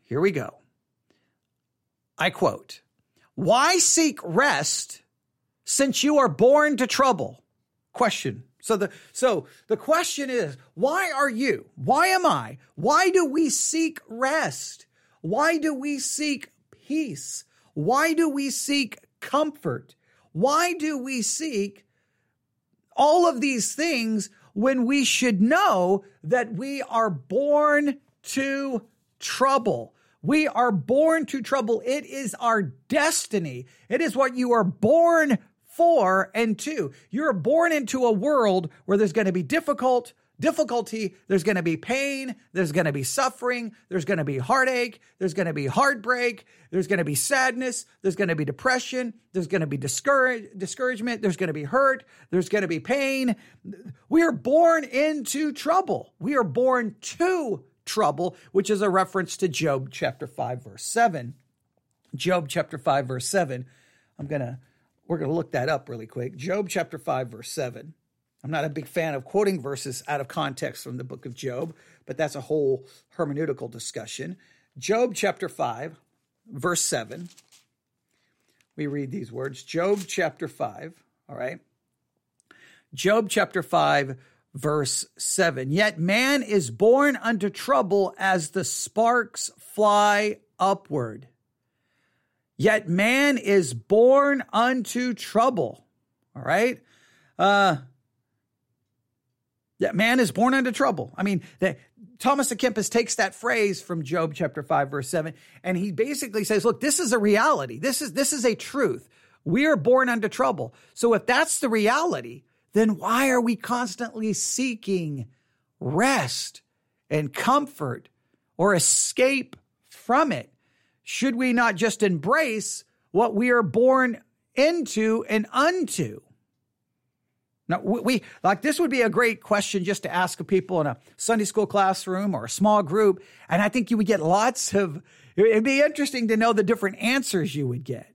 here 0.05 0.21
we 0.21 0.31
go. 0.31 0.55
I 2.17 2.29
quote, 2.29 2.81
Why 3.35 3.77
seek 3.79 4.19
rest 4.23 5.01
since 5.65 6.03
you 6.03 6.17
are 6.17 6.29
born 6.29 6.77
to 6.77 6.87
trouble? 6.87 7.43
Question. 7.91 8.43
So 8.61 8.77
the 8.77 8.89
so 9.11 9.45
the 9.67 9.77
question 9.77 10.29
is, 10.29 10.57
why 10.73 11.11
are 11.11 11.29
you? 11.29 11.65
Why 11.75 12.07
am 12.07 12.25
I? 12.25 12.57
Why 12.75 13.09
do 13.09 13.25
we 13.25 13.49
seek 13.49 13.99
rest? 14.07 14.87
Why 15.21 15.57
do 15.57 15.73
we 15.73 15.99
seek 15.99 16.51
peace? 16.71 17.43
Why 17.73 18.13
do 18.13 18.29
we 18.29 18.49
seek 18.49 18.99
comfort? 19.19 19.95
Why 20.31 20.73
do 20.73 20.97
we 20.97 21.21
seek 21.21 21.85
all 22.95 23.27
of 23.27 23.41
these 23.41 23.75
things 23.75 24.29
when 24.53 24.85
we 24.85 25.05
should 25.05 25.41
know 25.41 26.03
that 26.23 26.53
we 26.53 26.81
are 26.81 27.09
born 27.09 27.97
to 28.23 28.85
trouble? 29.19 29.94
We 30.25 30.47
are 30.47 30.71
born 30.71 31.27
to 31.27 31.41
trouble. 31.43 31.83
It 31.85 32.03
is 32.05 32.35
our 32.39 32.63
destiny. 32.63 33.67
It 33.89 34.01
is 34.01 34.15
what 34.15 34.35
you 34.35 34.53
are 34.53 34.63
born 34.63 35.37
for 35.65 36.31
and 36.33 36.57
to. 36.59 36.93
You're 37.11 37.33
born 37.33 37.71
into 37.71 38.05
a 38.05 38.11
world 38.11 38.71
where 38.85 38.97
there's 38.97 39.13
going 39.13 39.27
to 39.27 39.31
be 39.31 39.43
difficult 39.43 40.13
difficulty, 40.39 41.15
there's 41.27 41.43
going 41.43 41.55
to 41.55 41.63
be 41.63 41.77
pain, 41.77 42.35
there's 42.51 42.73
going 42.73 42.85
to 42.85 42.91
be 42.91 43.03
suffering, 43.03 43.73
there's 43.87 44.03
going 44.03 44.17
to 44.17 44.25
be 44.25 44.37
heartache, 44.37 44.99
there's 45.17 45.33
going 45.33 45.47
to 45.47 45.53
be 45.53 45.65
heartbreak, 45.65 46.45
there's 46.71 46.87
going 46.87 46.97
to 46.97 47.05
be 47.05 47.15
sadness, 47.15 47.85
there's 48.01 48.17
going 48.17 48.27
to 48.27 48.35
be 48.35 48.43
depression, 48.43 49.13
there's 49.31 49.47
going 49.47 49.61
to 49.61 49.67
be 49.67 49.77
discourage, 49.77 50.49
discouragement, 50.57 51.21
there's 51.21 51.37
going 51.37 51.47
to 51.47 51.53
be 51.53 51.63
hurt, 51.63 52.03
there's 52.31 52.49
going 52.49 52.63
to 52.63 52.67
be 52.67 52.81
pain. 52.81 53.35
We 54.09 54.23
are 54.23 54.33
born 54.33 54.83
into 54.83 55.53
trouble. 55.53 56.13
We 56.19 56.35
are 56.35 56.43
born 56.43 56.95
to 56.99 57.63
trouble, 57.85 58.35
which 58.51 58.69
is 58.69 58.81
a 58.81 58.89
reference 58.89 59.37
to 59.37 59.47
Job 59.47 59.89
chapter 59.91 60.27
5, 60.27 60.63
verse 60.63 60.83
7. 60.83 61.35
Job 62.13 62.47
chapter 62.47 62.77
5, 62.77 63.07
verse 63.07 63.27
7. 63.27 63.65
I'm 64.17 64.27
going 64.27 64.41
to, 64.41 64.59
we're 65.07 65.17
going 65.17 65.29
to 65.29 65.35
look 65.35 65.51
that 65.51 65.69
up 65.69 65.89
really 65.89 66.07
quick. 66.07 66.35
Job 66.35 66.69
chapter 66.69 66.97
5, 66.97 67.29
verse 67.29 67.51
7. 67.51 67.93
I'm 68.43 68.51
not 68.51 68.65
a 68.65 68.69
big 68.69 68.87
fan 68.87 69.15
of 69.15 69.25
quoting 69.25 69.59
verses 69.59 70.03
out 70.07 70.21
of 70.21 70.27
context 70.27 70.83
from 70.83 70.97
the 70.97 71.03
book 71.03 71.25
of 71.25 71.33
Job, 71.33 71.73
but 72.05 72.15
that's 72.15 72.35
a 72.35 72.41
whole 72.41 72.85
hermeneutical 73.17 73.71
discussion. 73.71 74.37
Job 74.77 75.15
chapter 75.15 75.49
5, 75.49 75.97
verse 76.51 76.81
7. 76.81 77.29
We 78.75 78.87
read 78.87 79.11
these 79.11 79.31
words 79.31 79.63
Job 79.63 80.01
chapter 80.07 80.47
5, 80.47 80.93
all 81.27 81.35
right? 81.35 81.59
Job 82.93 83.29
chapter 83.29 83.63
5, 83.63 84.15
verse 84.55 85.05
7. 85.17 85.71
Yet 85.71 85.99
man 85.99 86.41
is 86.41 86.71
born 86.71 87.17
unto 87.17 87.49
trouble 87.49 88.15
as 88.17 88.49
the 88.49 88.63
sparks 88.63 89.51
fly 89.57 90.39
upward. 90.57 91.27
Yet 92.57 92.87
man 92.87 93.37
is 93.37 93.73
born 93.73 94.43
unto 94.51 95.13
trouble. 95.13 95.85
All 96.35 96.41
right. 96.41 96.81
Uh, 97.37 97.77
that 99.79 99.93
man 99.93 100.21
is 100.21 100.31
born 100.31 100.53
unto 100.53 100.71
trouble. 100.71 101.13
I 101.17 101.23
mean, 101.23 101.43
that 101.59 101.77
Thomas 102.17 102.51
Kempis 102.53 102.89
takes 102.89 103.15
that 103.15 103.35
phrase 103.35 103.81
from 103.81 104.03
Job 104.03 104.33
chapter 104.33 104.63
5 104.63 104.89
verse 104.89 105.09
7 105.09 105.33
and 105.65 105.77
he 105.77 105.91
basically 105.91 106.45
says, 106.45 106.63
look, 106.63 106.79
this 106.79 106.99
is 107.01 107.11
a 107.11 107.19
reality. 107.19 107.77
This 107.77 108.01
is 108.01 108.13
this 108.13 108.31
is 108.31 108.45
a 108.45 108.55
truth. 108.55 109.09
We 109.43 109.65
are 109.65 109.75
born 109.75 110.07
unto 110.07 110.29
trouble. 110.29 110.73
So 110.93 111.13
if 111.13 111.25
that's 111.25 111.59
the 111.59 111.67
reality, 111.67 112.43
then 112.75 112.97
why 112.97 113.29
are 113.29 113.39
we 113.39 113.55
constantly 113.55 114.33
seeking 114.33 115.27
rest 115.79 116.61
and 117.09 117.33
comfort 117.33 118.09
or 118.57 118.75
escape 118.75 119.55
from 119.89 120.33
it? 120.33 120.51
Should 121.01 121.35
we 121.35 121.53
not 121.53 121.75
just 121.75 122.03
embrace 122.03 122.83
what 123.11 123.33
we 123.33 123.49
are 123.49 123.63
born 123.63 124.21
into 124.55 125.23
and 125.29 125.47
unto? 125.53 126.19
Now, 127.69 127.79
we 127.79 128.21
like 128.43 128.61
this 128.61 128.77
would 128.77 128.91
be 128.91 129.03
a 129.03 129.09
great 129.09 129.41
question 129.41 129.85
just 129.85 130.03
to 130.03 130.13
ask 130.13 130.45
people 130.45 130.81
in 130.81 130.87
a 130.87 130.97
Sunday 131.15 131.45
school 131.45 131.65
classroom 131.65 132.35
or 132.35 132.43
a 132.43 132.49
small 132.49 132.83
group. 132.83 133.23
And 133.47 133.61
I 133.61 133.69
think 133.69 133.89
you 133.89 133.95
would 133.95 134.05
get 134.05 134.19
lots 134.19 134.73
of, 134.73 135.01
it'd 135.37 135.63
be 135.63 135.79
interesting 135.79 136.27
to 136.27 136.35
know 136.35 136.51
the 136.51 136.61
different 136.61 136.97
answers 136.99 137.55
you 137.55 137.69
would 137.69 137.85
get. 137.85 138.14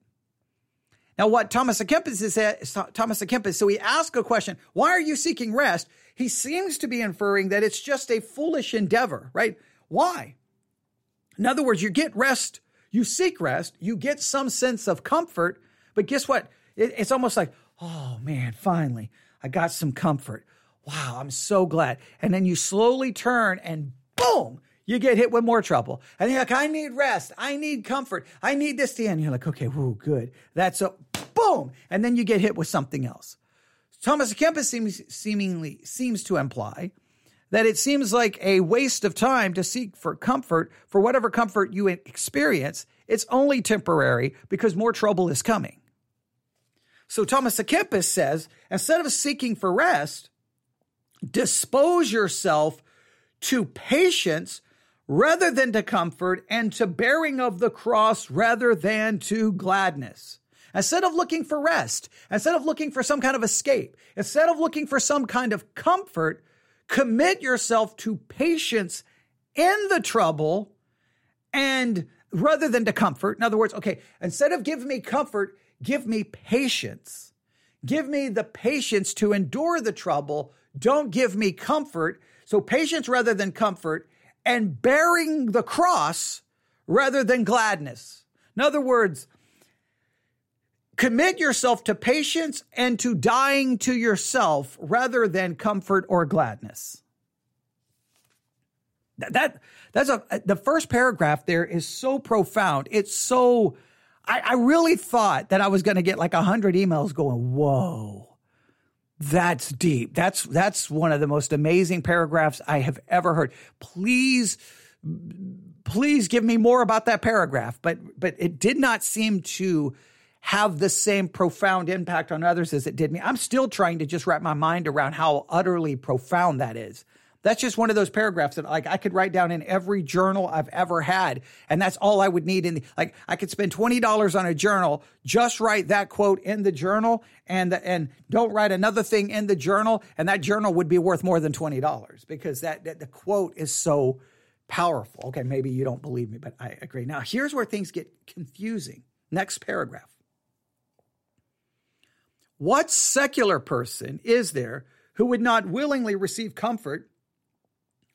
Now, 1.20 1.28
what 1.28 1.50
Thomas 1.50 1.78
à 1.82 1.86
Kempis 1.86 2.22
is, 2.22 2.38
eh, 2.38 2.54
Thomas 2.94 3.20
à 3.20 3.26
Kempis, 3.28 3.54
so 3.54 3.68
he 3.68 3.78
asks 3.78 4.18
a 4.18 4.22
question, 4.22 4.56
why 4.72 4.88
are 4.88 5.00
you 5.00 5.16
seeking 5.16 5.54
rest? 5.54 5.86
He 6.14 6.30
seems 6.30 6.78
to 6.78 6.88
be 6.88 7.02
inferring 7.02 7.50
that 7.50 7.62
it's 7.62 7.78
just 7.78 8.10
a 8.10 8.22
foolish 8.22 8.72
endeavor, 8.72 9.30
right? 9.34 9.58
Why? 9.88 10.36
In 11.36 11.44
other 11.44 11.62
words, 11.62 11.82
you 11.82 11.90
get 11.90 12.16
rest, 12.16 12.60
you 12.90 13.04
seek 13.04 13.38
rest, 13.38 13.76
you 13.80 13.98
get 13.98 14.20
some 14.20 14.48
sense 14.48 14.88
of 14.88 15.04
comfort, 15.04 15.60
but 15.94 16.06
guess 16.06 16.26
what? 16.26 16.50
It, 16.74 16.94
it's 16.96 17.12
almost 17.12 17.36
like, 17.36 17.52
oh 17.82 18.16
man, 18.22 18.54
finally, 18.54 19.10
I 19.42 19.48
got 19.48 19.72
some 19.72 19.92
comfort. 19.92 20.46
Wow, 20.86 21.18
I'm 21.20 21.30
so 21.30 21.66
glad. 21.66 21.98
And 22.22 22.32
then 22.32 22.46
you 22.46 22.56
slowly 22.56 23.12
turn 23.12 23.58
and 23.62 23.92
boom, 24.16 24.62
you 24.90 24.98
get 24.98 25.16
hit 25.16 25.30
with 25.30 25.44
more 25.44 25.62
trouble. 25.62 26.02
And 26.18 26.32
you're 26.32 26.40
like, 26.40 26.50
I 26.50 26.66
need 26.66 26.94
rest. 26.94 27.30
I 27.38 27.56
need 27.56 27.84
comfort. 27.84 28.26
I 28.42 28.56
need 28.56 28.76
this 28.76 28.92
to 28.94 29.06
end. 29.06 29.20
You're 29.20 29.30
like, 29.30 29.46
okay, 29.46 29.68
whoo, 29.68 29.94
good. 29.94 30.32
That's 30.54 30.82
a 30.82 30.94
boom. 31.32 31.70
And 31.90 32.04
then 32.04 32.16
you 32.16 32.24
get 32.24 32.40
hit 32.40 32.56
with 32.56 32.66
something 32.66 33.06
else. 33.06 33.36
Thomas 34.02 34.34
Kempis 34.34 34.64
seems 34.64 35.00
seemingly 35.06 35.78
seems 35.84 36.24
to 36.24 36.38
imply 36.38 36.90
that 37.50 37.66
it 37.66 37.78
seems 37.78 38.12
like 38.12 38.36
a 38.42 38.60
waste 38.60 39.04
of 39.04 39.14
time 39.14 39.54
to 39.54 39.62
seek 39.62 39.96
for 39.96 40.16
comfort 40.16 40.72
for 40.88 41.00
whatever 41.00 41.30
comfort 41.30 41.72
you 41.72 41.86
experience. 41.86 42.84
It's 43.06 43.26
only 43.28 43.62
temporary 43.62 44.34
because 44.48 44.74
more 44.74 44.92
trouble 44.92 45.28
is 45.28 45.40
coming. 45.40 45.82
So 47.06 47.24
Thomas 47.24 47.58
Kempis 47.58 48.04
says, 48.04 48.48
instead 48.72 49.00
of 49.00 49.12
seeking 49.12 49.54
for 49.54 49.72
rest, 49.72 50.30
dispose 51.24 52.10
yourself 52.10 52.82
to 53.42 53.66
patience 53.66 54.62
rather 55.10 55.50
than 55.50 55.72
to 55.72 55.82
comfort 55.82 56.44
and 56.48 56.72
to 56.72 56.86
bearing 56.86 57.40
of 57.40 57.58
the 57.58 57.70
cross 57.70 58.30
rather 58.30 58.74
than 58.74 59.18
to 59.18 59.52
gladness. 59.52 60.38
Instead 60.72 61.02
of 61.02 61.14
looking 61.14 61.42
for 61.42 61.60
rest, 61.60 62.08
instead 62.30 62.54
of 62.54 62.64
looking 62.64 62.92
for 62.92 63.02
some 63.02 63.20
kind 63.20 63.34
of 63.34 63.42
escape, 63.42 63.96
instead 64.16 64.48
of 64.48 64.58
looking 64.58 64.86
for 64.86 65.00
some 65.00 65.26
kind 65.26 65.52
of 65.52 65.74
comfort, 65.74 66.44
commit 66.86 67.42
yourself 67.42 67.96
to 67.96 68.16
patience 68.28 69.02
in 69.56 69.76
the 69.88 70.00
trouble 70.00 70.70
and 71.52 72.06
rather 72.30 72.68
than 72.68 72.84
to 72.84 72.92
comfort. 72.92 73.36
In 73.36 73.42
other 73.42 73.56
words, 73.56 73.74
okay, 73.74 73.98
instead 74.20 74.52
of 74.52 74.62
give 74.62 74.84
me 74.84 75.00
comfort, 75.00 75.58
Give 75.82 76.06
me 76.06 76.24
patience. 76.24 77.32
Give 77.84 78.08
me 78.08 78.28
the 78.28 78.44
patience 78.44 79.14
to 79.14 79.32
endure 79.32 79.80
the 79.80 79.92
trouble. 79.92 80.52
Don't 80.78 81.10
give 81.10 81.34
me 81.34 81.52
comfort. 81.52 82.20
So, 82.44 82.60
patience 82.60 83.08
rather 83.08 83.32
than 83.32 83.52
comfort, 83.52 84.09
and 84.44 84.80
bearing 84.80 85.46
the 85.52 85.62
cross 85.62 86.42
rather 86.86 87.22
than 87.22 87.44
gladness. 87.44 88.24
In 88.56 88.62
other 88.62 88.80
words, 88.80 89.26
commit 90.96 91.38
yourself 91.38 91.84
to 91.84 91.94
patience 91.94 92.64
and 92.72 92.98
to 92.98 93.14
dying 93.14 93.78
to 93.78 93.94
yourself 93.94 94.76
rather 94.80 95.28
than 95.28 95.54
comfort 95.54 96.04
or 96.08 96.26
gladness. 96.26 97.02
That, 99.18 99.32
that 99.34 99.60
that's 99.92 100.08
a 100.08 100.22
the 100.44 100.56
first 100.56 100.88
paragraph 100.88 101.44
there 101.44 101.64
is 101.64 101.86
so 101.86 102.18
profound. 102.18 102.88
It's 102.90 103.14
so 103.14 103.76
I, 104.24 104.40
I 104.44 104.54
really 104.54 104.96
thought 104.96 105.50
that 105.50 105.60
I 105.60 105.68
was 105.68 105.82
going 105.82 105.96
to 105.96 106.02
get 106.02 106.18
like 106.18 106.34
a 106.34 106.42
hundred 106.42 106.74
emails 106.74 107.12
going, 107.12 107.52
whoa, 107.52 108.29
that's 109.20 109.68
deep. 109.68 110.14
That's, 110.14 110.44
that's 110.44 110.90
one 110.90 111.12
of 111.12 111.20
the 111.20 111.26
most 111.26 111.52
amazing 111.52 112.00
paragraphs 112.00 112.62
I 112.66 112.78
have 112.78 112.98
ever 113.06 113.34
heard. 113.34 113.52
Please, 113.78 114.56
please 115.84 116.26
give 116.28 116.42
me 116.42 116.56
more 116.56 116.80
about 116.80 117.04
that 117.04 117.20
paragraph. 117.20 117.78
But, 117.82 117.98
but 118.18 118.34
it 118.38 118.58
did 118.58 118.78
not 118.78 119.04
seem 119.04 119.42
to 119.42 119.94
have 120.40 120.78
the 120.78 120.88
same 120.88 121.28
profound 121.28 121.90
impact 121.90 122.32
on 122.32 122.42
others 122.42 122.72
as 122.72 122.86
it 122.86 122.96
did 122.96 123.12
me. 123.12 123.20
I'm 123.22 123.36
still 123.36 123.68
trying 123.68 123.98
to 123.98 124.06
just 124.06 124.26
wrap 124.26 124.40
my 124.40 124.54
mind 124.54 124.88
around 124.88 125.12
how 125.12 125.44
utterly 125.50 125.96
profound 125.96 126.62
that 126.62 126.78
is. 126.78 127.04
That's 127.42 127.60
just 127.60 127.78
one 127.78 127.88
of 127.88 127.96
those 127.96 128.10
paragraphs 128.10 128.56
that 128.56 128.66
like 128.66 128.86
I 128.86 128.98
could 128.98 129.14
write 129.14 129.32
down 129.32 129.50
in 129.50 129.62
every 129.62 130.02
journal 130.02 130.46
I've 130.46 130.68
ever 130.68 131.00
had. 131.00 131.40
And 131.70 131.80
that's 131.80 131.96
all 131.96 132.20
I 132.20 132.28
would 132.28 132.44
need 132.44 132.66
in 132.66 132.74
the, 132.74 132.82
like 132.98 133.14
I 133.26 133.36
could 133.36 133.50
spend 133.50 133.74
$20 133.74 134.38
on 134.38 134.46
a 134.46 134.54
journal, 134.54 135.02
just 135.24 135.60
write 135.60 135.88
that 135.88 136.10
quote 136.10 136.40
in 136.40 136.62
the 136.62 136.72
journal 136.72 137.24
and, 137.46 137.72
and 137.72 138.10
don't 138.28 138.52
write 138.52 138.72
another 138.72 139.02
thing 139.02 139.30
in 139.30 139.46
the 139.46 139.56
journal. 139.56 140.02
And 140.18 140.28
that 140.28 140.42
journal 140.42 140.74
would 140.74 140.88
be 140.88 140.98
worth 140.98 141.24
more 141.24 141.40
than 141.40 141.52
$20 141.52 142.26
because 142.26 142.60
that, 142.60 142.84
that 142.84 142.98
the 142.98 143.06
quote 143.06 143.54
is 143.56 143.74
so 143.74 144.20
powerful. 144.68 145.28
Okay. 145.28 145.42
Maybe 145.42 145.70
you 145.70 145.84
don't 145.84 146.02
believe 146.02 146.30
me, 146.30 146.38
but 146.38 146.54
I 146.60 146.76
agree. 146.82 147.06
Now 147.06 147.20
here's 147.20 147.54
where 147.54 147.64
things 147.64 147.90
get 147.90 148.12
confusing. 148.26 149.02
Next 149.30 149.64
paragraph. 149.64 150.10
What 152.58 152.90
secular 152.90 153.58
person 153.58 154.20
is 154.24 154.52
there 154.52 154.84
who 155.14 155.26
would 155.26 155.40
not 155.40 155.66
willingly 155.66 156.14
receive 156.14 156.54
comfort 156.54 157.09